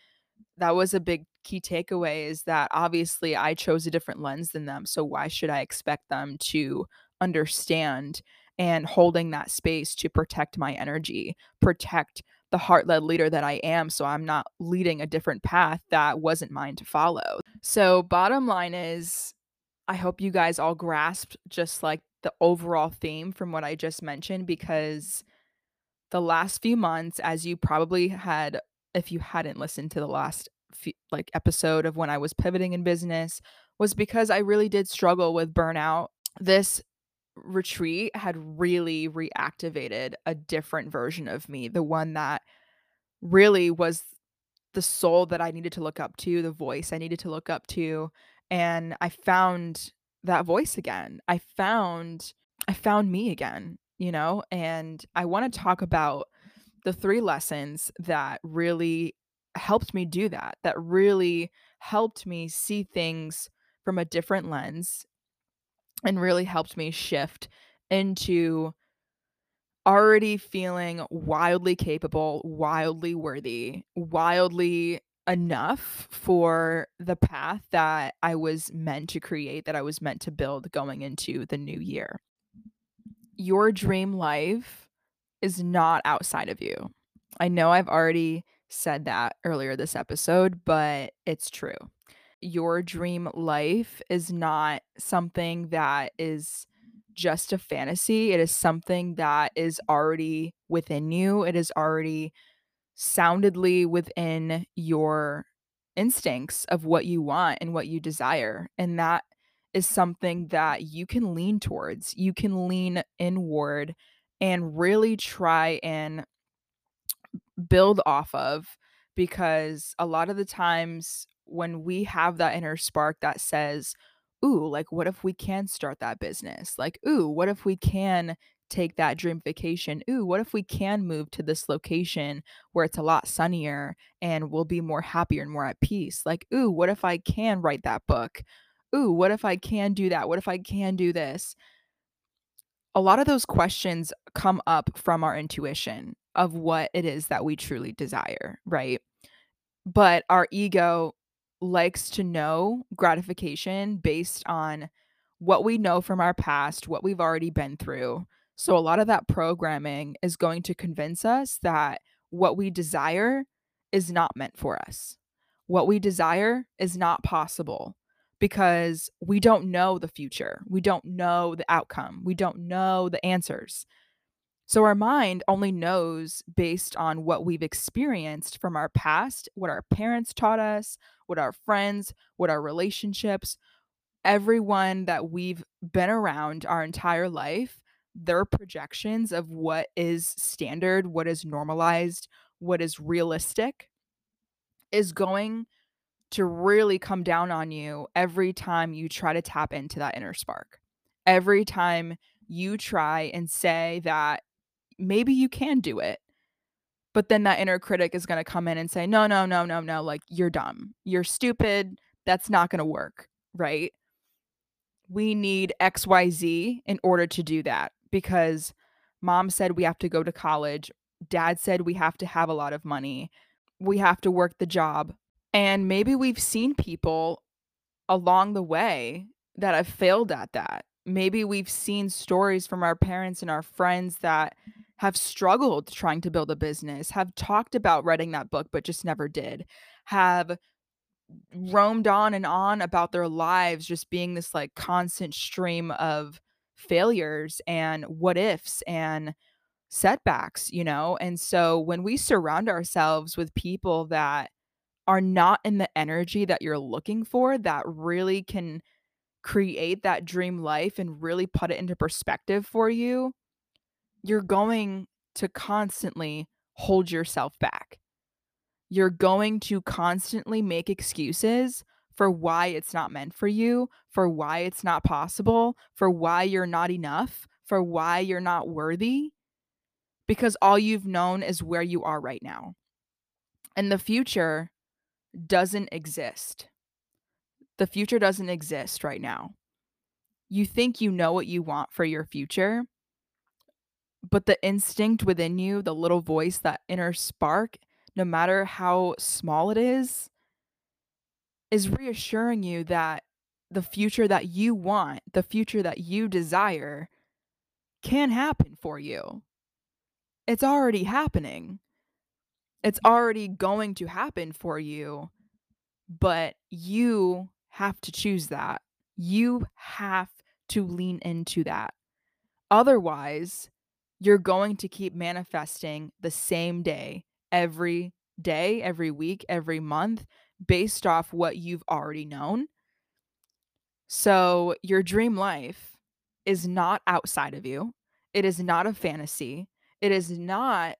[0.57, 4.65] that was a big key takeaway is that obviously I chose a different lens than
[4.65, 4.85] them.
[4.85, 6.85] So why should I expect them to
[7.21, 8.21] understand
[8.59, 13.53] and holding that space to protect my energy, protect the heart led leader that I
[13.63, 13.89] am.
[13.89, 17.39] So I'm not leading a different path that wasn't mine to follow.
[17.61, 19.33] So, bottom line is,
[19.87, 24.01] I hope you guys all grasped just like the overall theme from what I just
[24.01, 25.23] mentioned because
[26.11, 28.59] the last few months, as you probably had,
[28.93, 32.73] if you hadn't listened to the last few, like episode of when I was pivoting
[32.73, 33.41] in business,
[33.79, 36.07] was because I really did struggle with burnout.
[36.39, 36.81] This
[37.35, 42.41] retreat had really reactivated a different version of me, the one that
[43.21, 44.03] really was
[44.73, 47.49] the soul that I needed to look up to, the voice I needed to look
[47.49, 48.11] up to,
[48.51, 49.91] and I found
[50.23, 51.19] that voice again.
[51.27, 52.33] I found
[52.67, 54.43] I found me again, you know?
[54.51, 56.27] And I wanna talk about
[56.85, 59.15] the 3 lessons that really
[59.57, 63.49] helped me do that, that really helped me see things
[63.83, 65.05] from a different lens
[66.05, 67.49] and really helped me shift
[67.89, 68.73] into
[69.85, 79.09] already feeling wildly capable, wildly worthy, wildly enough for the path that I was meant
[79.11, 82.21] to create, that I was meant to build going into the new year.
[83.35, 84.87] Your dream life
[85.41, 86.91] is not outside of you.
[87.39, 91.77] I know I've already said that earlier this episode, but it's true.
[92.41, 96.67] Your dream life is not something that is
[97.13, 98.31] just a fantasy.
[98.31, 101.43] It is something that is already within you.
[101.43, 102.31] It is already
[102.97, 105.45] soundedly within your
[105.95, 108.67] instincts of what you want and what you desire.
[108.77, 109.23] And that
[109.73, 112.15] is something that you can lean towards.
[112.17, 113.95] You can lean inward
[114.41, 116.25] and really try and
[117.69, 118.77] build off of
[119.15, 123.93] because a lot of the times when we have that inner spark that says,
[124.43, 126.75] ooh, like, what if we can start that business?
[126.77, 128.35] Like, ooh, what if we can
[128.69, 130.03] take that dream vacation?
[130.09, 134.51] Ooh, what if we can move to this location where it's a lot sunnier and
[134.51, 136.21] we'll be more happier and more at peace?
[136.25, 138.43] Like, ooh, what if I can write that book?
[138.95, 140.29] Ooh, what if I can do that?
[140.29, 141.55] What if I can do this?
[142.95, 147.45] A lot of those questions come up from our intuition of what it is that
[147.45, 149.01] we truly desire, right?
[149.85, 151.15] But our ego
[151.61, 154.89] likes to know gratification based on
[155.39, 158.25] what we know from our past, what we've already been through.
[158.57, 163.45] So a lot of that programming is going to convince us that what we desire
[163.91, 165.15] is not meant for us.
[165.67, 167.95] What we desire is not possible
[168.39, 170.63] because we don't know the future.
[170.67, 172.21] We don't know the outcome.
[172.23, 173.85] We don't know the answers.
[174.65, 179.83] So our mind only knows based on what we've experienced from our past, what our
[179.83, 183.55] parents taught us, what our friends, what our relationships,
[184.25, 187.81] everyone that we've been around our entire life,
[188.17, 192.27] their projections of what is standard, what is normalized,
[192.59, 193.89] what is realistic
[194.91, 195.65] is going
[196.31, 200.33] to really come down on you every time you try to tap into that inner
[200.33, 200.79] spark.
[201.25, 204.43] Every time you try and say that
[204.97, 206.19] maybe you can do it.
[207.13, 209.65] But then that inner critic is going to come in and say, no, no, no,
[209.65, 210.93] no, no, like you're dumb.
[211.03, 211.99] You're stupid.
[212.25, 213.27] That's not going to work.
[213.53, 213.91] Right.
[215.09, 218.73] We need XYZ in order to do that because
[219.21, 220.91] mom said we have to go to college.
[221.27, 223.31] Dad said we have to have a lot of money.
[223.79, 225.13] We have to work the job.
[225.53, 227.41] And maybe we've seen people
[228.09, 230.85] along the way that have failed at that.
[231.05, 234.55] Maybe we've seen stories from our parents and our friends that
[234.97, 239.05] have struggled trying to build a business, have talked about writing that book, but just
[239.05, 239.65] never did,
[240.05, 240.57] have
[241.53, 246.41] roamed on and on about their lives just being this like constant stream of
[246.77, 249.33] failures and what ifs and
[249.89, 251.17] setbacks, you know?
[251.19, 254.51] And so when we surround ourselves with people that
[255.07, 258.81] are not in the energy that you're looking for, that really can
[259.41, 263.31] create that dream life and really put it into perspective for you,
[264.21, 267.97] you're going to constantly hold yourself back.
[268.89, 271.83] You're going to constantly make excuses
[272.17, 276.65] for why it's not meant for you, for why it's not possible, for why you're
[276.65, 279.29] not enough, for why you're not worthy,
[280.27, 282.73] because all you've known is where you are right now.
[283.75, 284.71] And the future
[285.45, 286.67] doesn't exist.
[287.77, 289.51] The future doesn't exist right now.
[290.49, 292.83] You think you know what you want for your future,
[294.27, 297.77] but the instinct within you, the little voice, that inner spark,
[298.15, 300.31] no matter how small it is,
[301.71, 303.23] is reassuring you that
[303.69, 307.09] the future that you want, the future that you desire,
[308.01, 309.41] can happen for you.
[310.47, 311.79] It's already happening.
[312.83, 313.13] It's mm-hmm.
[313.13, 315.29] already going to happen for you,
[316.07, 318.81] but you have to choose that.
[319.17, 320.29] You have
[320.69, 321.93] to lean into that.
[322.69, 323.69] Otherwise,
[324.19, 330.25] you're going to keep manifesting the same day every day, every week, every month
[330.65, 332.67] based off what you've already known.
[334.07, 335.97] So, your dream life
[336.45, 337.93] is not outside of you.
[338.33, 339.67] It is not a fantasy.
[339.99, 340.95] It is not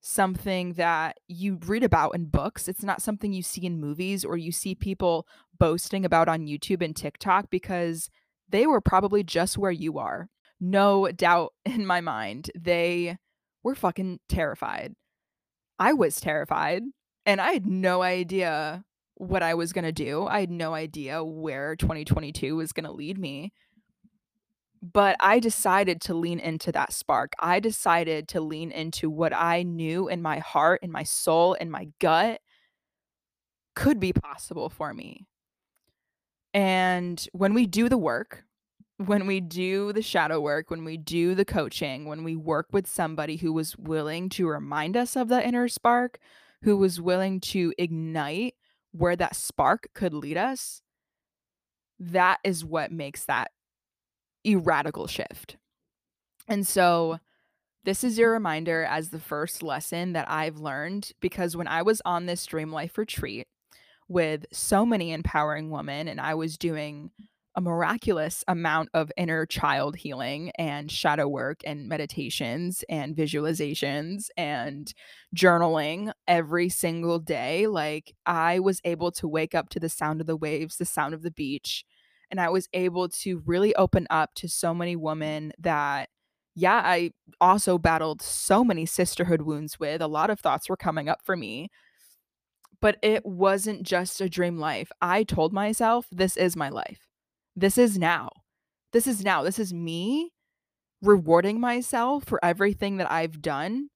[0.00, 2.68] something that you read about in books.
[2.68, 5.26] It's not something you see in movies or you see people
[5.58, 8.08] boasting about on YouTube and TikTok because
[8.48, 10.28] they were probably just where you are.
[10.60, 13.18] No doubt in my mind, they
[13.62, 14.94] were fucking terrified.
[15.78, 16.82] I was terrified
[17.26, 18.84] and I had no idea
[19.18, 20.26] what I was going to do.
[20.26, 23.52] I had no idea where 2022 was going to lead me.
[24.80, 27.32] But I decided to lean into that spark.
[27.40, 31.68] I decided to lean into what I knew in my heart, in my soul, in
[31.68, 32.40] my gut
[33.74, 35.26] could be possible for me.
[36.54, 38.44] And when we do the work,
[38.96, 42.88] when we do the shadow work, when we do the coaching, when we work with
[42.88, 46.18] somebody who was willing to remind us of the inner spark,
[46.62, 48.54] who was willing to ignite
[48.98, 50.82] where that spark could lead us,
[51.98, 53.50] that is what makes that
[54.44, 55.56] a radical shift.
[56.46, 57.18] And so,
[57.84, 62.02] this is your reminder as the first lesson that I've learned because when I was
[62.04, 63.46] on this Dream Life retreat
[64.08, 67.10] with so many empowering women and I was doing
[67.56, 74.92] a miraculous amount of inner child healing and shadow work and meditations and visualizations and
[75.34, 77.66] journaling every single day.
[77.66, 81.14] Like I was able to wake up to the sound of the waves, the sound
[81.14, 81.84] of the beach.
[82.30, 86.10] And I was able to really open up to so many women that,
[86.54, 90.02] yeah, I also battled so many sisterhood wounds with.
[90.02, 91.70] A lot of thoughts were coming up for me
[92.80, 94.90] but it wasn't just a dream life.
[95.00, 97.07] I told myself, this is my life.
[97.58, 98.30] This is now.
[98.92, 99.42] This is now.
[99.42, 100.30] This is me
[101.02, 103.88] rewarding myself for everything that I've done,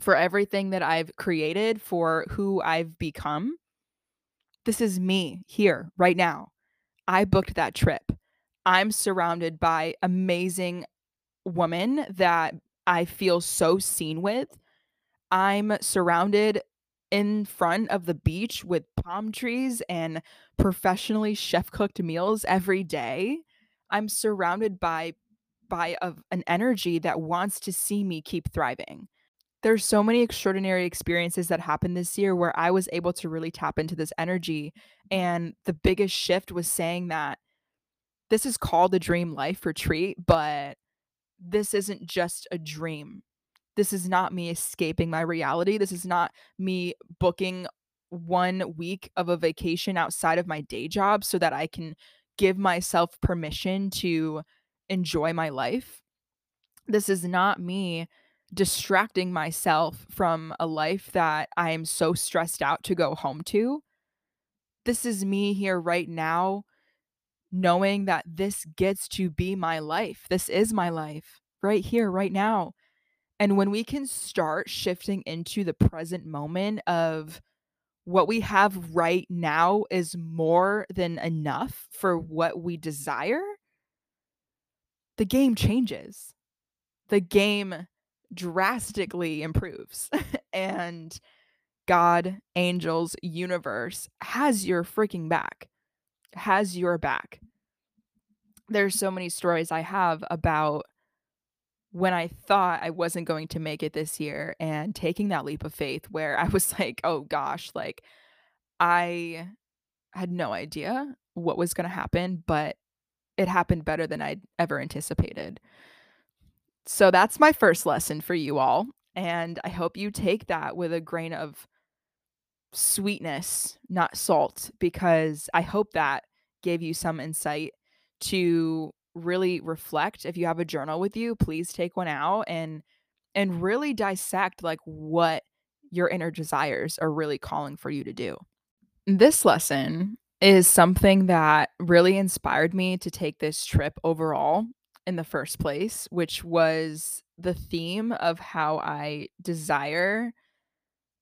[0.00, 3.56] for everything that I've created, for who I've become.
[4.64, 6.48] This is me here right now.
[7.06, 8.12] I booked that trip.
[8.64, 10.86] I'm surrounded by amazing
[11.44, 12.54] women that
[12.86, 14.48] I feel so seen with.
[15.30, 16.62] I'm surrounded
[17.10, 20.22] in front of the beach with palm trees and
[20.56, 23.38] professionally chef cooked meals every day.
[23.90, 25.14] I'm surrounded by
[25.68, 25.96] by
[26.32, 29.06] an energy that wants to see me keep thriving.
[29.62, 33.52] There's so many extraordinary experiences that happened this year where I was able to really
[33.52, 34.72] tap into this energy
[35.10, 37.38] and the biggest shift was saying that
[38.30, 40.76] this is called a dream life retreat, but
[41.38, 43.22] this isn't just a dream
[43.76, 45.78] this is not me escaping my reality.
[45.78, 47.66] This is not me booking
[48.10, 51.94] one week of a vacation outside of my day job so that I can
[52.36, 54.42] give myself permission to
[54.88, 56.00] enjoy my life.
[56.86, 58.08] This is not me
[58.52, 63.82] distracting myself from a life that I am so stressed out to go home to.
[64.84, 66.64] This is me here right now,
[67.52, 70.26] knowing that this gets to be my life.
[70.28, 72.72] This is my life right here, right now.
[73.40, 77.40] And when we can start shifting into the present moment of
[78.04, 83.42] what we have right now is more than enough for what we desire,
[85.16, 86.34] the game changes.
[87.08, 87.86] The game
[88.32, 90.10] drastically improves.
[90.52, 91.18] and
[91.88, 95.68] God, angels, universe has your freaking back,
[96.34, 97.40] has your back.
[98.68, 100.84] There's so many stories I have about
[101.92, 105.64] when I thought I wasn't going to make it this year and taking that leap
[105.64, 108.02] of faith where I was like, "Oh gosh, like
[108.78, 109.48] I
[110.12, 112.76] had no idea what was going to happen, but
[113.36, 115.60] it happened better than I'd ever anticipated."
[116.86, 120.92] So that's my first lesson for you all, and I hope you take that with
[120.92, 121.68] a grain of
[122.72, 126.24] sweetness, not salt, because I hope that
[126.62, 127.72] gave you some insight
[128.20, 132.82] to really reflect if you have a journal with you please take one out and
[133.34, 135.42] and really dissect like what
[135.90, 138.36] your inner desires are really calling for you to do.
[139.06, 144.64] This lesson is something that really inspired me to take this trip overall
[145.06, 150.30] in the first place which was the theme of how i desire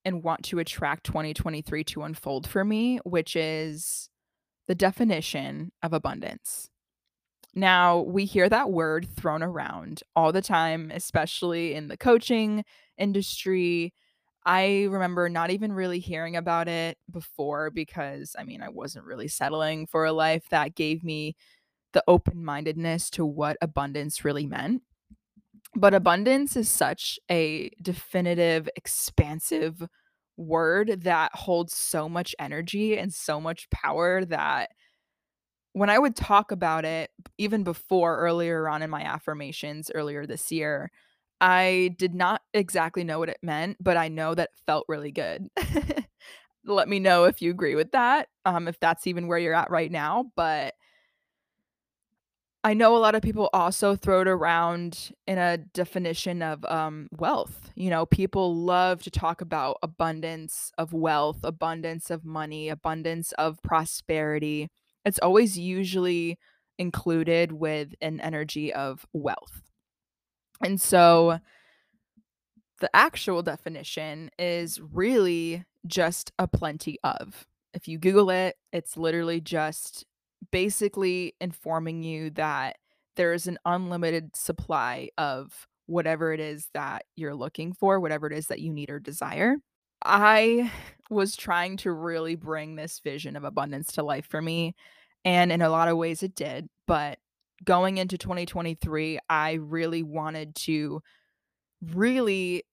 [0.04, 4.10] and want to attract 2023 to unfold for me which is
[4.66, 6.68] the definition of abundance
[7.54, 12.64] now, we hear that word thrown around all the time, especially in the coaching
[12.98, 13.94] industry.
[14.44, 19.28] I remember not even really hearing about it before because I mean, I wasn't really
[19.28, 21.36] settling for a life that gave me
[21.92, 24.82] the open mindedness to what abundance really meant.
[25.74, 29.82] But abundance is such a definitive, expansive
[30.36, 34.70] word that holds so much energy and so much power that
[35.72, 40.50] when I would talk about it, even before earlier on in my affirmations earlier this
[40.50, 40.90] year,
[41.40, 45.12] I did not exactly know what it meant, but I know that it felt really
[45.12, 45.48] good.
[46.64, 49.70] Let me know if you agree with that, um, if that's even where you're at
[49.70, 50.74] right now, but
[52.64, 57.08] I know a lot of people also throw it around in a definition of, um,
[57.16, 63.32] wealth, you know, people love to talk about abundance of wealth, abundance of money, abundance
[63.32, 64.68] of prosperity.
[65.04, 66.38] It's always usually
[66.78, 69.62] included with an energy of wealth.
[70.62, 71.38] And so
[72.80, 77.46] the actual definition is really just a plenty of.
[77.74, 80.04] If you Google it, it's literally just
[80.50, 82.76] basically informing you that
[83.16, 88.32] there is an unlimited supply of whatever it is that you're looking for, whatever it
[88.32, 89.56] is that you need or desire.
[90.04, 90.70] I
[91.10, 94.74] was trying to really bring this vision of abundance to life for me,
[95.24, 97.18] and in a lot of ways it did, but
[97.64, 101.02] going into 2023, I really wanted to
[101.92, 102.64] really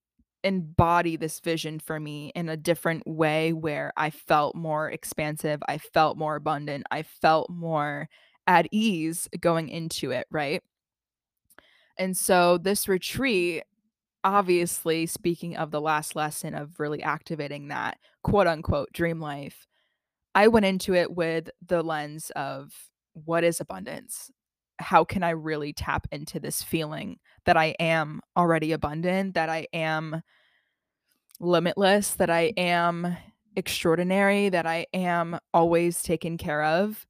[0.44, 5.80] embody this vision for me in a different way where I felt more expansive, I
[5.80, 8.10] felt more abundant, I felt more
[8.48, 10.62] at ease going into it, right?
[11.98, 13.64] And so this retreat,
[14.26, 19.68] obviously, speaking of the last lesson of really activating that quote unquote dream life,
[20.34, 22.74] I went into it with the lens of
[23.14, 24.32] what is abundance?
[24.80, 29.68] How can I really tap into this feeling that I am already abundant, that I
[29.72, 30.22] am
[31.40, 32.60] limitless, that I mm.
[32.60, 33.18] am
[33.56, 37.06] extraordinary, that I am always taken care of?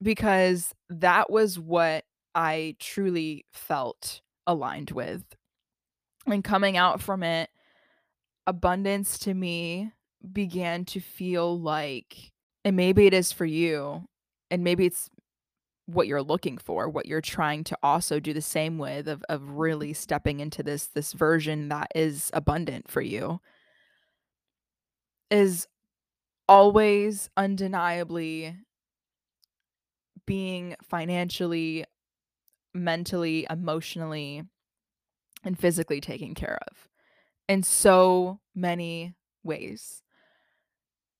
[0.00, 5.24] Because that was what I truly felt aligned with.
[6.30, 7.50] And coming out from it,
[8.46, 9.92] abundance to me
[10.32, 12.32] began to feel like
[12.64, 14.06] and maybe it is for you,
[14.50, 15.08] and maybe it's
[15.86, 19.50] what you're looking for, what you're trying to also do the same with of of
[19.50, 23.40] really stepping into this this version that is abundant for you
[25.30, 25.66] is
[26.48, 28.56] always undeniably
[30.26, 31.84] being financially,
[32.74, 34.44] mentally, emotionally,
[35.44, 36.88] and physically taken care of
[37.48, 40.02] in so many ways.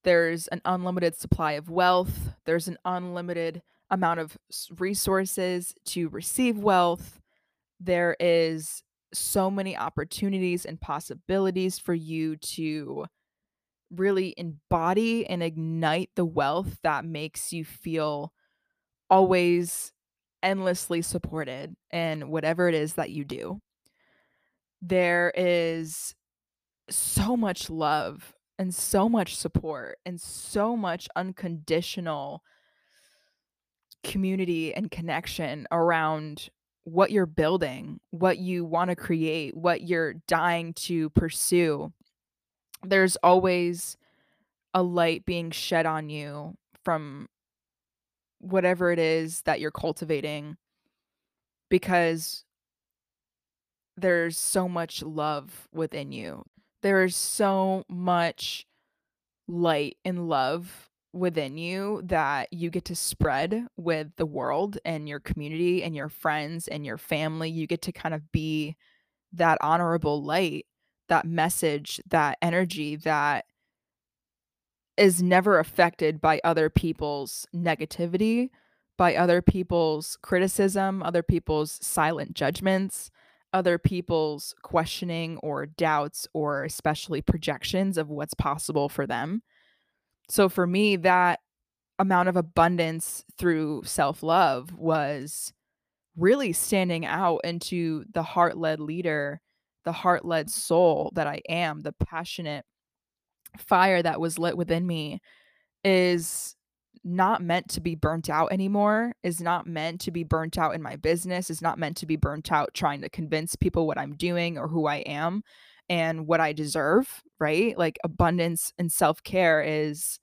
[0.04, 4.38] There's an unlimited supply of wealth, there's an unlimited amount of
[4.78, 7.20] resources to receive wealth.
[7.80, 13.06] There is so many opportunities and possibilities for you to
[13.90, 18.32] really embody and ignite the wealth that makes you feel
[19.08, 19.92] always
[20.42, 23.60] endlessly supported in whatever it is that you do.
[24.82, 26.14] There is
[26.88, 32.42] so much love and so much support and so much unconditional
[34.02, 36.48] community and connection around
[36.84, 41.92] what you're building, what you wanna create, what you're dying to pursue.
[42.82, 43.96] There's always
[44.72, 47.28] a light being shed on you from
[48.38, 50.56] whatever it is that you're cultivating
[51.68, 52.44] because
[54.00, 56.44] there's so much love within you.
[56.82, 58.66] There is so much
[59.46, 65.20] light and love within you that you get to spread with the world and your
[65.20, 67.50] community and your friends and your family.
[67.50, 68.76] You get to kind of be
[69.32, 70.66] that honorable light,
[71.08, 73.44] that message, that energy that
[74.96, 78.50] is never affected by other people's negativity,
[78.96, 83.10] by other people's criticism, other people's silent judgments,
[83.52, 89.42] other people's questioning or doubts or especially projections of what's possible for them.
[90.28, 91.40] So for me, that
[91.98, 95.52] amount of abundance through self-love was
[96.16, 99.40] really standing out into the heart-led leader,
[99.84, 102.64] the heart-led soul that I am, the passionate
[103.58, 105.20] fire that was lit within me
[105.84, 106.54] is
[107.02, 110.82] not meant to be burnt out anymore, is not meant to be burnt out in
[110.82, 114.14] my business, is not meant to be burnt out trying to convince people what I'm
[114.14, 115.42] doing or who I am
[115.88, 117.76] and what I deserve, right?
[117.76, 120.18] Like abundance and self-care is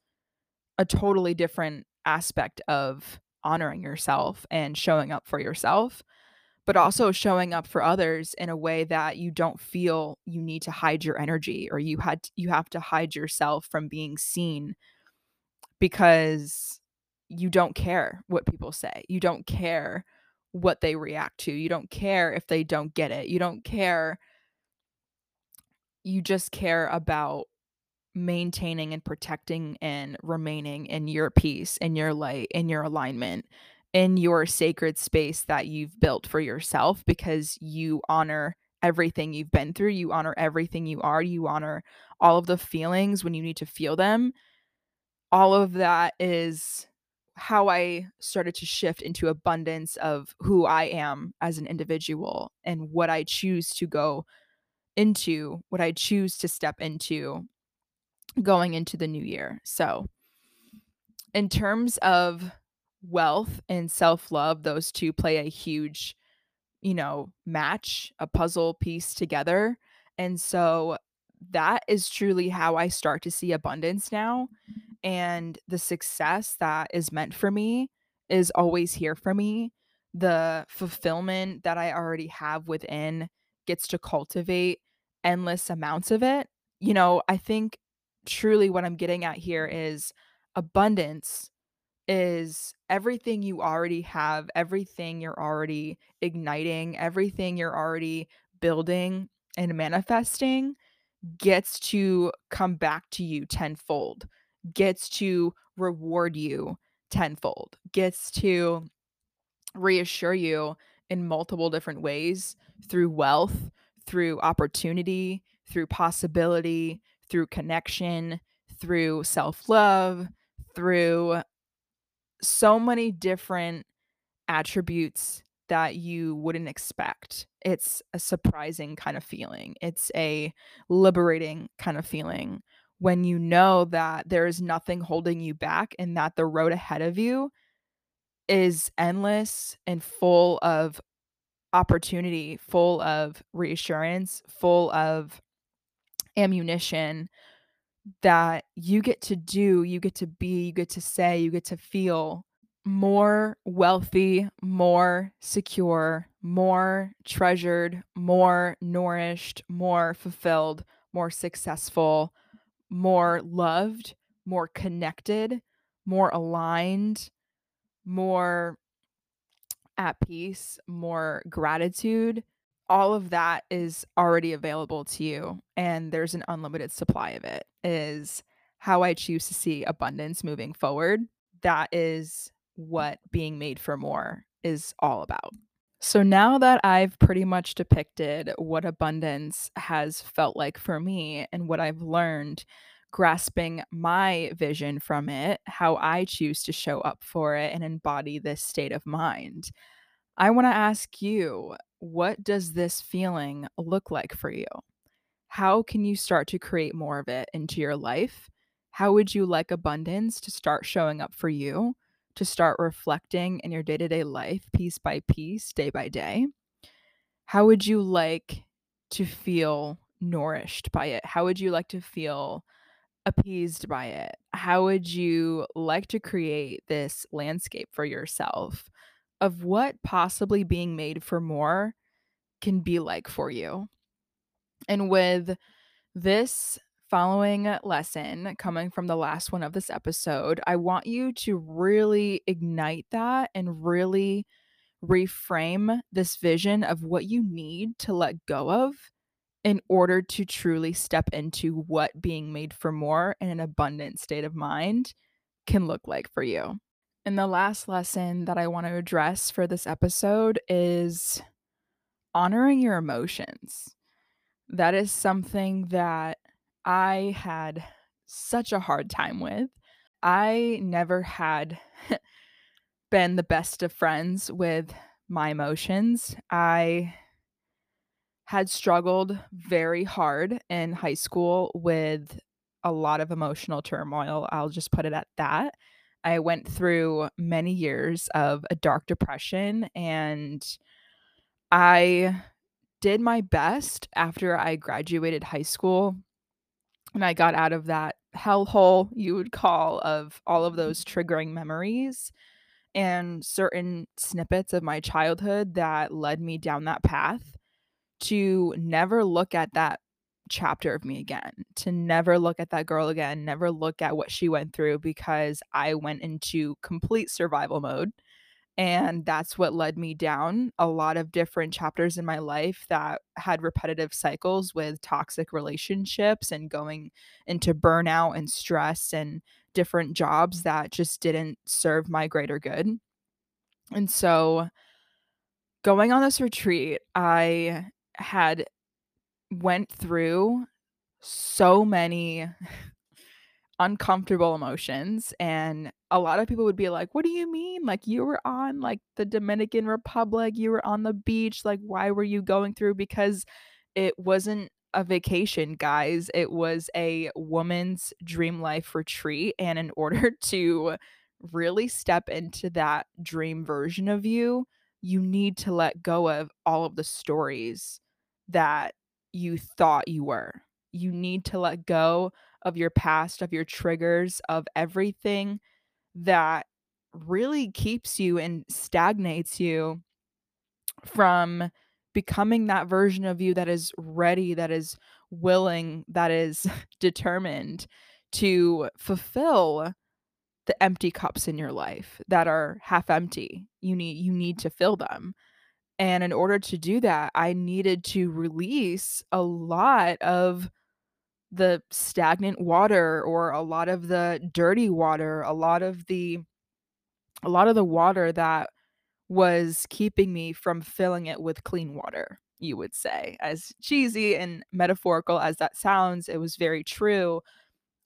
[0.78, 6.04] a totally different aspect of honoring yourself and showing up for yourself,
[6.66, 10.62] but also showing up for others in a way that you don't feel you need
[10.62, 14.76] to hide your energy or you had you have to hide yourself from being seen
[15.80, 16.80] because
[17.30, 19.04] you don't care what people say.
[19.10, 20.06] You don't care
[20.52, 21.52] what they react to.
[21.52, 23.28] You don't care if they don't get it.
[23.28, 24.18] You don't care.
[26.04, 27.46] You just care about
[28.16, 33.46] maintaining and protecting and remaining in your peace, in your light, in your alignment,
[33.94, 39.74] in your sacred space that you've built for yourself because you honor everything you've been
[39.74, 41.84] through, you honor everything you are, you honor
[42.20, 44.34] all of the feelings when you need to feel them.
[45.32, 46.88] All of that is
[47.36, 52.92] how I started to shift into abundance of who I am as an individual and
[52.92, 54.26] what I choose to go
[54.96, 57.46] into, what I choose to step into
[58.42, 59.62] going into the new year.
[59.64, 60.08] So,
[61.34, 62.52] in terms of
[63.08, 66.16] wealth and self love, those two play a huge,
[66.82, 69.78] you know, match, a puzzle piece together.
[70.18, 70.98] And so,
[71.52, 74.50] that is truly how I start to see abundance now.
[75.08, 77.88] And the success that is meant for me
[78.28, 79.72] is always here for me.
[80.14, 83.30] The fulfillment that I already have within
[83.66, 84.80] gets to cultivate
[85.24, 86.48] endless amounts of it.
[86.82, 87.78] You know, I think
[88.26, 90.12] truly what I'm getting at here is
[90.58, 91.52] abundance
[92.10, 98.28] is everything you already have, everything you're already igniting, everything you're already
[98.60, 100.76] building and manifesting
[101.38, 104.28] gets to come back to you tenfold,
[104.74, 106.78] gets to reward you
[107.10, 108.84] tenfold, gets to
[109.76, 110.76] reassure you
[111.10, 112.56] in multiple different ways
[112.88, 113.70] through wealth,
[114.06, 118.40] through opportunity, through possibility, through connection,
[118.80, 120.28] through self love,
[120.76, 121.42] through
[122.42, 123.86] so many different
[124.48, 127.48] attributes that you wouldn't expect.
[127.66, 129.76] It's a surprising kind of feeling.
[129.82, 130.54] It's a
[130.88, 132.62] liberating kind of feeling
[133.00, 137.02] when you know that there is nothing holding you back and that the road ahead
[137.02, 137.52] of you
[138.48, 141.00] is endless and full of
[141.74, 145.42] opportunity, full of reassurance, full of
[146.38, 147.30] ammunition
[148.22, 151.66] that you get to do, you get to be, you get to say, you get
[151.66, 152.46] to feel
[152.86, 162.34] more wealthy, more secure, more treasured, more nourished, more fulfilled, more successful,
[162.90, 164.16] more loved,
[164.46, 165.62] more connected,
[166.06, 167.30] more aligned,
[168.06, 168.78] more
[169.98, 172.44] at peace, more gratitude,
[172.90, 177.66] all of that is already available to you and there's an unlimited supply of it
[177.84, 178.44] is
[178.80, 181.22] how I choose to see abundance moving forward.
[181.62, 185.52] That is what being made for more is all about.
[186.00, 191.68] So now that I've pretty much depicted what abundance has felt like for me and
[191.68, 192.66] what I've learned
[193.12, 198.38] grasping my vision from it, how I choose to show up for it and embody
[198.38, 199.72] this state of mind.
[200.38, 204.68] I want to ask you, what does this feeling look like for you?
[205.48, 208.50] How can you start to create more of it into your life?
[208.92, 211.96] How would you like abundance to start showing up for you,
[212.38, 216.48] to start reflecting in your day to day life, piece by piece, day by day?
[217.46, 218.64] How would you like
[219.12, 221.26] to feel nourished by it?
[221.26, 222.64] How would you like to feel
[223.26, 224.36] appeased by it?
[224.54, 228.90] How would you like to create this landscape for yourself?
[229.42, 231.94] of what possibly being made for more
[232.62, 233.90] can be like for you.
[234.88, 235.58] And with
[236.16, 236.80] this
[237.10, 242.42] following lesson coming from the last one of this episode, I want you to really
[242.48, 244.46] ignite that and really
[245.04, 248.96] reframe this vision of what you need to let go of
[249.64, 254.44] in order to truly step into what being made for more in an abundant state
[254.44, 255.14] of mind
[255.66, 256.80] can look like for you.
[257.26, 261.42] And the last lesson that I want to address for this episode is
[262.34, 263.96] honoring your emotions.
[264.70, 266.38] That is something that
[266.88, 267.84] I had
[268.28, 269.70] such a hard time with.
[270.24, 271.80] I never had
[273.12, 274.94] been the best of friends with
[275.28, 276.38] my emotions.
[276.50, 277.14] I
[278.46, 282.40] had struggled very hard in high school with
[282.86, 284.48] a lot of emotional turmoil.
[284.50, 285.74] I'll just put it at that.
[286.24, 290.66] I went through many years of a dark depression and
[291.70, 292.44] I
[293.02, 296.16] did my best after I graduated high school
[297.14, 301.50] and I got out of that hellhole you would call of all of those triggering
[301.50, 302.32] memories
[302.96, 307.56] and certain snippets of my childhood that led me down that path
[308.20, 310.00] to never look at that
[310.50, 314.32] chapter of me again, to never look at that girl again, never look at what
[314.32, 318.12] she went through because I went into complete survival mode
[318.78, 323.22] And that's what led me down a lot of different chapters in my life that
[323.36, 327.10] had repetitive cycles with toxic relationships and going
[327.48, 329.42] into burnout and stress and
[329.74, 333.00] different jobs that just didn't serve my greater good.
[333.92, 334.70] And so
[335.84, 338.66] going on this retreat, I had
[339.52, 340.66] went through
[341.20, 342.48] so many
[343.80, 347.82] uncomfortable emotions and a lot of people would be like, "What do you mean?
[347.86, 352.12] Like you were on like the Dominican Republic, you were on the beach, like why
[352.12, 353.46] were you going through because
[353.96, 356.30] it wasn't a vacation, guys.
[356.34, 360.96] It was a woman's dream life retreat and in order to
[361.52, 364.66] really step into that dream version of you,
[365.02, 368.00] you need to let go of all of the stories
[368.50, 368.96] that
[369.34, 370.62] you thought you were.
[370.92, 372.32] You need to let go
[372.64, 375.60] of your past, of your triggers, of everything
[376.24, 376.66] that
[377.14, 380.02] really keeps you and stagnates you
[381.06, 381.70] from
[382.14, 384.98] becoming that version of you that is ready, that is
[385.30, 386.66] willing, that is
[387.00, 387.88] determined
[388.34, 389.94] to fulfill
[390.66, 393.68] the empty cups in your life that are half empty.
[393.82, 395.34] You need you need to fill them.
[396.00, 400.70] And in order to do that, I needed to release a lot of
[401.52, 406.40] the stagnant water or a lot of the dirty water, a lot of the
[407.44, 408.70] a lot of the water that
[409.30, 413.38] was keeping me from filling it with clean water, you would say.
[413.40, 417.42] As cheesy and metaphorical as that sounds, it was very true.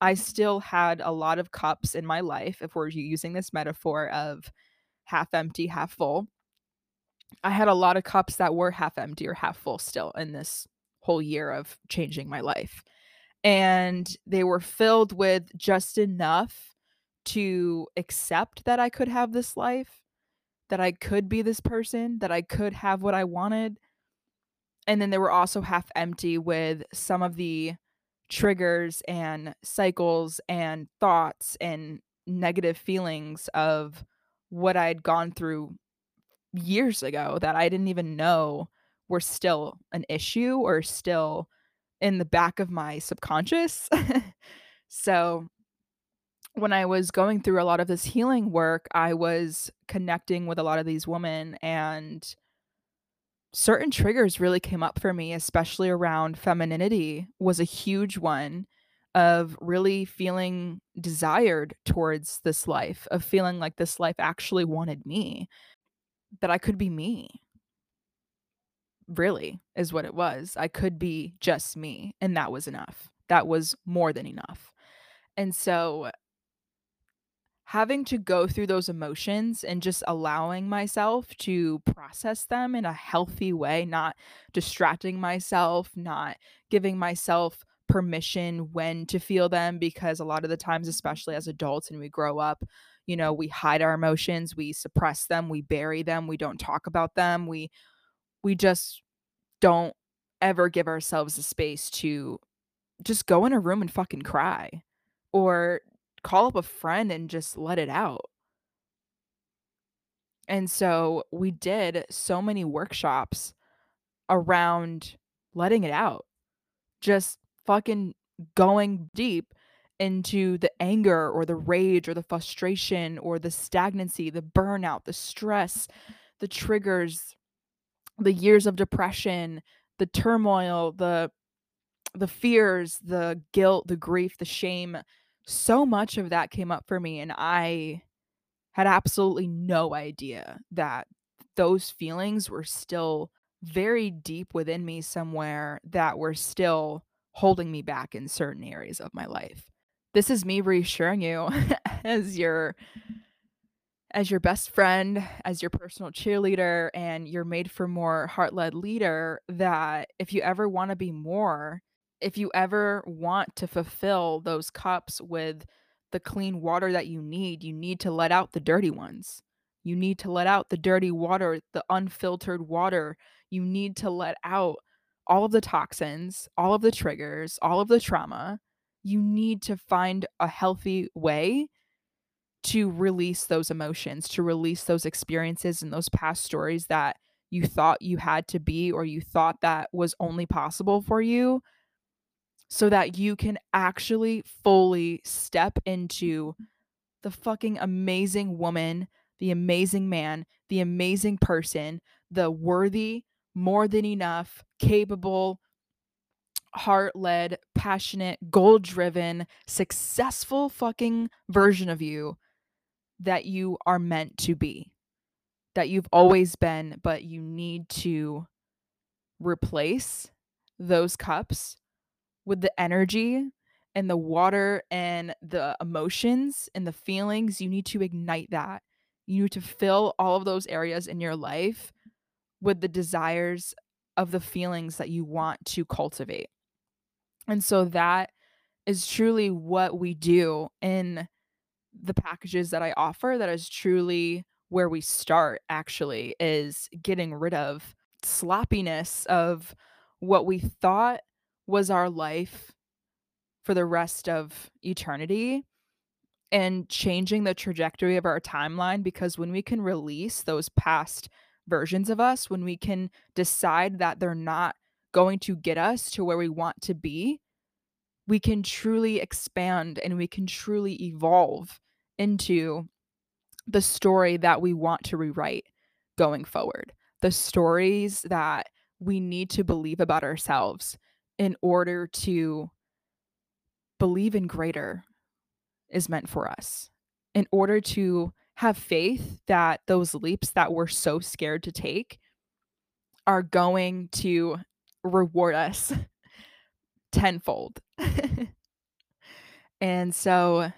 [0.00, 4.08] I still had a lot of cups in my life, if we're using this metaphor
[4.10, 4.50] of
[5.04, 6.26] half empty, half full.
[7.44, 10.32] I had a lot of cups that were half empty or half full still in
[10.32, 10.66] this
[11.00, 12.84] whole year of changing my life
[13.44, 16.74] and they were filled with just enough
[17.24, 20.00] to accept that I could have this life,
[20.68, 23.78] that I could be this person, that I could have what I wanted.
[24.86, 27.74] And then they were also half empty with some of the
[28.28, 34.04] triggers and cycles and thoughts and negative feelings of
[34.50, 35.74] what I'd gone through
[36.52, 38.68] years ago that I didn't even know
[39.08, 41.48] were still an issue or still
[42.02, 43.88] in the back of my subconscious.
[44.88, 45.46] so
[46.54, 50.58] when I was going through a lot of this healing work, I was connecting with
[50.58, 52.22] a lot of these women and
[53.54, 58.66] certain triggers really came up for me, especially around femininity was a huge one
[59.14, 65.48] of really feeling desired towards this life, of feeling like this life actually wanted me,
[66.40, 67.41] that I could be me
[69.18, 70.56] really is what it was.
[70.56, 73.10] I could be just me, and that was enough.
[73.28, 74.72] That was more than enough.
[75.36, 76.10] And so
[77.64, 82.92] having to go through those emotions and just allowing myself to process them in a
[82.92, 84.14] healthy way, not
[84.52, 86.36] distracting myself, not
[86.70, 91.46] giving myself permission when to feel them because a lot of the times especially as
[91.46, 92.64] adults and we grow up
[93.06, 96.86] you know we hide our emotions we suppress them we bury them we don't talk
[96.86, 97.70] about them we
[98.42, 99.02] we just
[99.60, 99.94] don't
[100.40, 102.38] ever give ourselves the space to
[103.02, 104.82] just go in a room and fucking cry
[105.32, 105.80] or
[106.22, 108.26] call up a friend and just let it out.
[110.48, 113.54] And so we did so many workshops
[114.28, 115.16] around
[115.54, 116.26] letting it out,
[117.00, 118.14] just fucking
[118.54, 119.54] going deep
[119.98, 125.12] into the anger or the rage or the frustration or the stagnancy, the burnout, the
[125.12, 125.86] stress,
[126.40, 127.36] the triggers,
[128.22, 129.62] the years of depression,
[129.98, 131.30] the turmoil, the
[132.14, 134.98] the fears, the guilt, the grief, the shame,
[135.46, 138.02] so much of that came up for me and I
[138.72, 141.06] had absolutely no idea that
[141.56, 143.30] those feelings were still
[143.62, 149.14] very deep within me somewhere that were still holding me back in certain areas of
[149.14, 149.70] my life.
[150.14, 151.48] This is me reassuring you
[152.04, 152.76] as your
[154.14, 158.74] as your best friend, as your personal cheerleader, and your made for more heart led
[158.74, 161.82] leader that if you ever want to be more,
[162.20, 165.64] if you ever want to fulfill those cups with
[166.12, 169.42] the clean water that you need, you need to let out the dirty ones.
[169.82, 173.16] You need to let out the dirty water, the unfiltered water.
[173.50, 174.76] You need to let out
[175.26, 178.60] all of the toxins, all of the triggers, all of the trauma.
[179.02, 181.68] You need to find a healthy way
[182.64, 187.16] to release those emotions, to release those experiences and those past stories that
[187.50, 191.62] you thought you had to be or you thought that was only possible for you
[192.68, 196.54] so that you can actually fully step into
[197.22, 199.08] the fucking amazing woman,
[199.38, 202.00] the amazing man, the amazing person,
[202.30, 205.60] the worthy, more than enough, capable,
[206.74, 212.38] heart led, passionate, goal driven, successful fucking version of you
[213.22, 214.90] that you are meant to be,
[215.74, 218.46] that you've always been, but you need to
[219.40, 220.30] replace
[220.78, 221.76] those cups
[222.44, 223.44] with the energy
[223.94, 227.60] and the water and the emotions and the feelings.
[227.60, 228.82] You need to ignite that.
[229.26, 231.92] You need to fill all of those areas in your life
[232.60, 233.74] with the desires
[234.16, 236.48] of the feelings that you want to cultivate.
[237.46, 238.30] And so that
[238.86, 241.28] is truly what we do in
[242.00, 243.36] the packages that I offer.
[243.38, 249.74] That is truly where we start, actually, is getting rid of sloppiness of
[250.20, 251.20] what we thought
[251.66, 252.72] was our life
[253.64, 255.64] for the rest of eternity
[256.50, 261.28] and changing the trajectory of our timeline because when we can release those past
[261.66, 264.76] versions of us, when we can decide that they're not
[265.12, 267.40] going to get us to where we want to be,
[268.26, 271.80] we can truly expand and we can truly evolve
[272.22, 272.88] into
[273.66, 275.64] the story that we want to rewrite
[276.16, 276.92] going forward.
[277.20, 278.68] The stories that
[279.00, 280.96] we need to believe about ourselves
[281.38, 282.70] in order to
[283.98, 285.04] believe in greater
[285.90, 286.90] is meant for us,
[287.34, 292.18] in order to have faith that those leaps that we're so scared to take
[293.26, 294.58] are going to
[295.02, 295.92] reward us
[297.12, 297.80] tenfold.
[299.80, 300.72] and so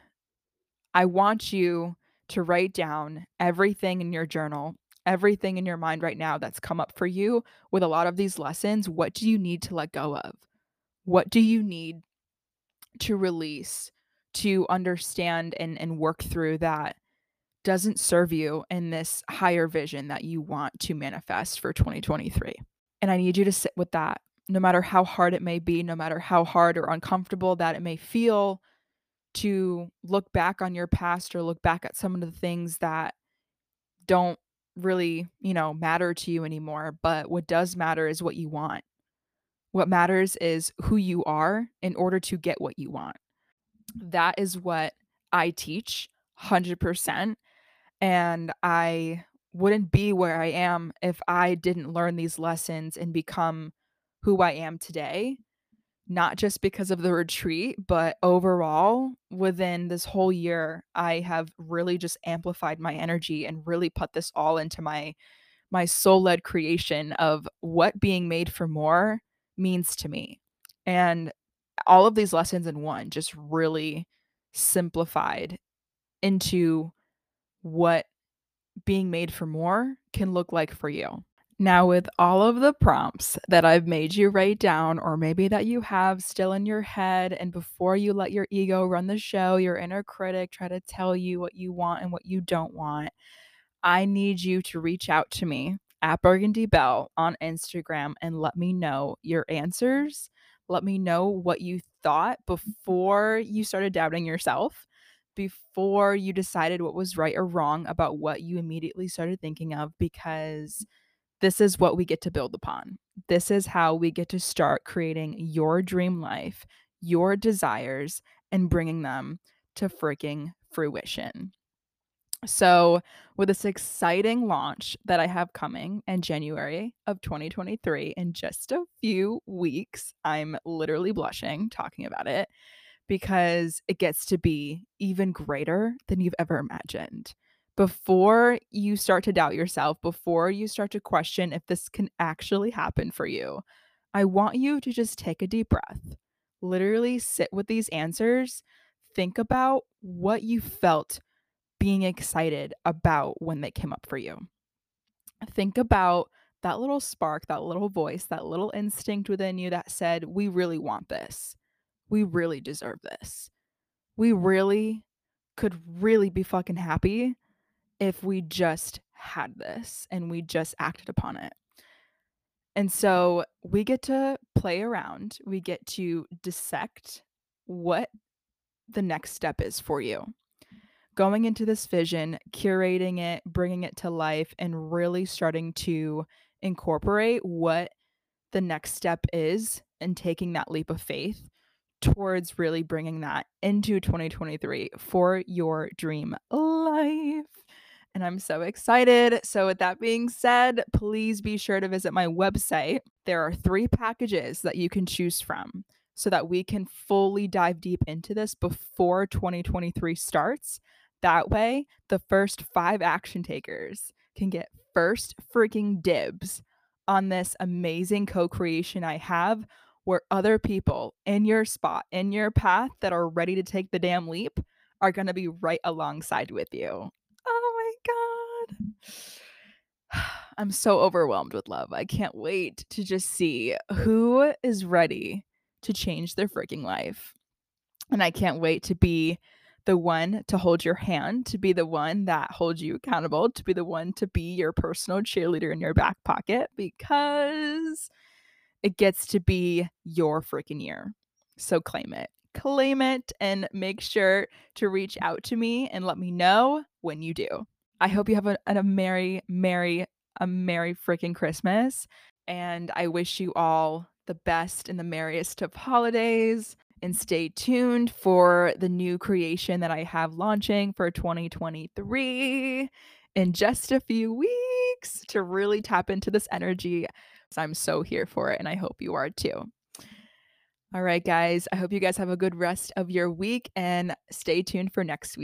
[0.94, 1.96] I want you
[2.28, 6.80] to write down everything in your journal, everything in your mind right now that's come
[6.80, 8.88] up for you with a lot of these lessons.
[8.88, 10.34] What do you need to let go of?
[11.04, 12.02] What do you need
[13.00, 13.90] to release,
[14.34, 16.96] to understand and, and work through that
[17.64, 22.54] doesn't serve you in this higher vision that you want to manifest for 2023?
[23.02, 25.82] And I need you to sit with that no matter how hard it may be,
[25.82, 28.60] no matter how hard or uncomfortable that it may feel,
[29.34, 33.14] to look back on your past or look back at some of the things that
[34.06, 34.38] don't
[34.76, 36.96] really, you know, matter to you anymore.
[37.02, 38.84] But what does matter is what you want.
[39.72, 43.16] What matters is who you are in order to get what you want.
[43.96, 44.94] That is what
[45.32, 46.08] I teach
[46.42, 47.34] 100%.
[48.00, 53.72] And I wouldn't be where I am if I didn't learn these lessons and become
[54.22, 55.36] who I am today,
[56.06, 61.98] not just because of the retreat, but overall within this whole year, I have really
[61.98, 65.14] just amplified my energy and really put this all into my
[65.70, 69.20] my soul-led creation of what being made for more
[69.56, 70.40] means to me.
[70.86, 71.32] And
[71.86, 74.06] all of these lessons in one just really
[74.52, 75.58] simplified
[76.22, 76.92] into
[77.62, 78.06] what
[78.84, 81.24] being made for more can look like for you.
[81.58, 85.66] Now, with all of the prompts that I've made you write down, or maybe that
[85.66, 89.56] you have still in your head, and before you let your ego run the show,
[89.56, 93.10] your inner critic try to tell you what you want and what you don't want,
[93.84, 98.56] I need you to reach out to me at Burgundy Belle on Instagram and let
[98.56, 100.30] me know your answers.
[100.68, 104.86] Let me know what you thought before you started doubting yourself
[105.36, 109.92] before you decided what was right or wrong about what you immediately started thinking of
[109.98, 110.86] because
[111.44, 112.96] this is what we get to build upon.
[113.28, 116.64] This is how we get to start creating your dream life,
[117.02, 119.40] your desires, and bringing them
[119.76, 121.52] to freaking fruition.
[122.46, 123.02] So,
[123.36, 128.84] with this exciting launch that I have coming in January of 2023, in just a
[129.02, 132.48] few weeks, I'm literally blushing talking about it
[133.06, 137.34] because it gets to be even greater than you've ever imagined
[137.76, 142.70] before you start to doubt yourself, before you start to question if this can actually
[142.70, 143.62] happen for you,
[144.12, 146.16] I want you to just take a deep breath.
[146.62, 148.62] Literally sit with these answers.
[149.14, 151.20] Think about what you felt
[151.80, 154.48] being excited about when they came up for you.
[155.50, 156.30] Think about
[156.62, 160.78] that little spark, that little voice, that little instinct within you that said, We really
[160.78, 161.56] want this.
[162.08, 163.50] We really deserve this.
[164.16, 165.04] We really
[165.56, 167.36] could really be fucking happy
[168.00, 171.52] if we just had this and we just acted upon it.
[172.76, 177.22] And so we get to play around, we get to dissect
[177.66, 178.10] what
[178.88, 180.26] the next step is for you.
[181.14, 186.26] Going into this vision, curating it, bringing it to life, and really starting to
[186.60, 187.92] incorporate what
[188.50, 191.48] the next step is and taking that leap of faith
[192.00, 197.46] towards really bringing that into 2023 for your dream life.
[198.14, 199.40] And I'm so excited.
[199.44, 203.00] So, with that being said, please be sure to visit my website.
[203.26, 205.84] There are three packages that you can choose from
[206.14, 210.80] so that we can fully dive deep into this before 2023 starts.
[211.22, 216.62] That way, the first five action takers can get first freaking dibs
[217.08, 219.66] on this amazing co creation I have
[220.04, 223.98] where other people in your spot, in your path that are ready to take the
[223.98, 224.60] damn leap
[225.00, 227.10] are going to be right alongside with you.
[230.58, 231.92] I'm so overwhelmed with love.
[231.92, 235.44] I can't wait to just see who is ready
[235.82, 237.34] to change their freaking life.
[238.10, 239.38] And I can't wait to be
[239.86, 243.64] the one to hold your hand, to be the one that holds you accountable, to
[243.64, 248.08] be the one to be your personal cheerleader in your back pocket because
[248.82, 251.12] it gets to be your freaking year.
[251.56, 252.30] So claim it.
[252.54, 254.46] Claim it and make sure
[254.76, 257.66] to reach out to me and let me know when you do.
[258.04, 260.04] I hope you have a, a merry, merry,
[260.38, 262.06] a merry freaking Christmas.
[262.46, 268.10] And I wish you all the best and the merriest of holidays and stay tuned
[268.10, 272.90] for the new creation that I have launching for 2023
[273.36, 277.06] in just a few weeks to really tap into this energy.
[277.52, 279.70] So I'm so here for it, and I hope you are too.
[280.94, 284.14] All right, guys, I hope you guys have a good rest of your week and
[284.30, 285.42] stay tuned for next week.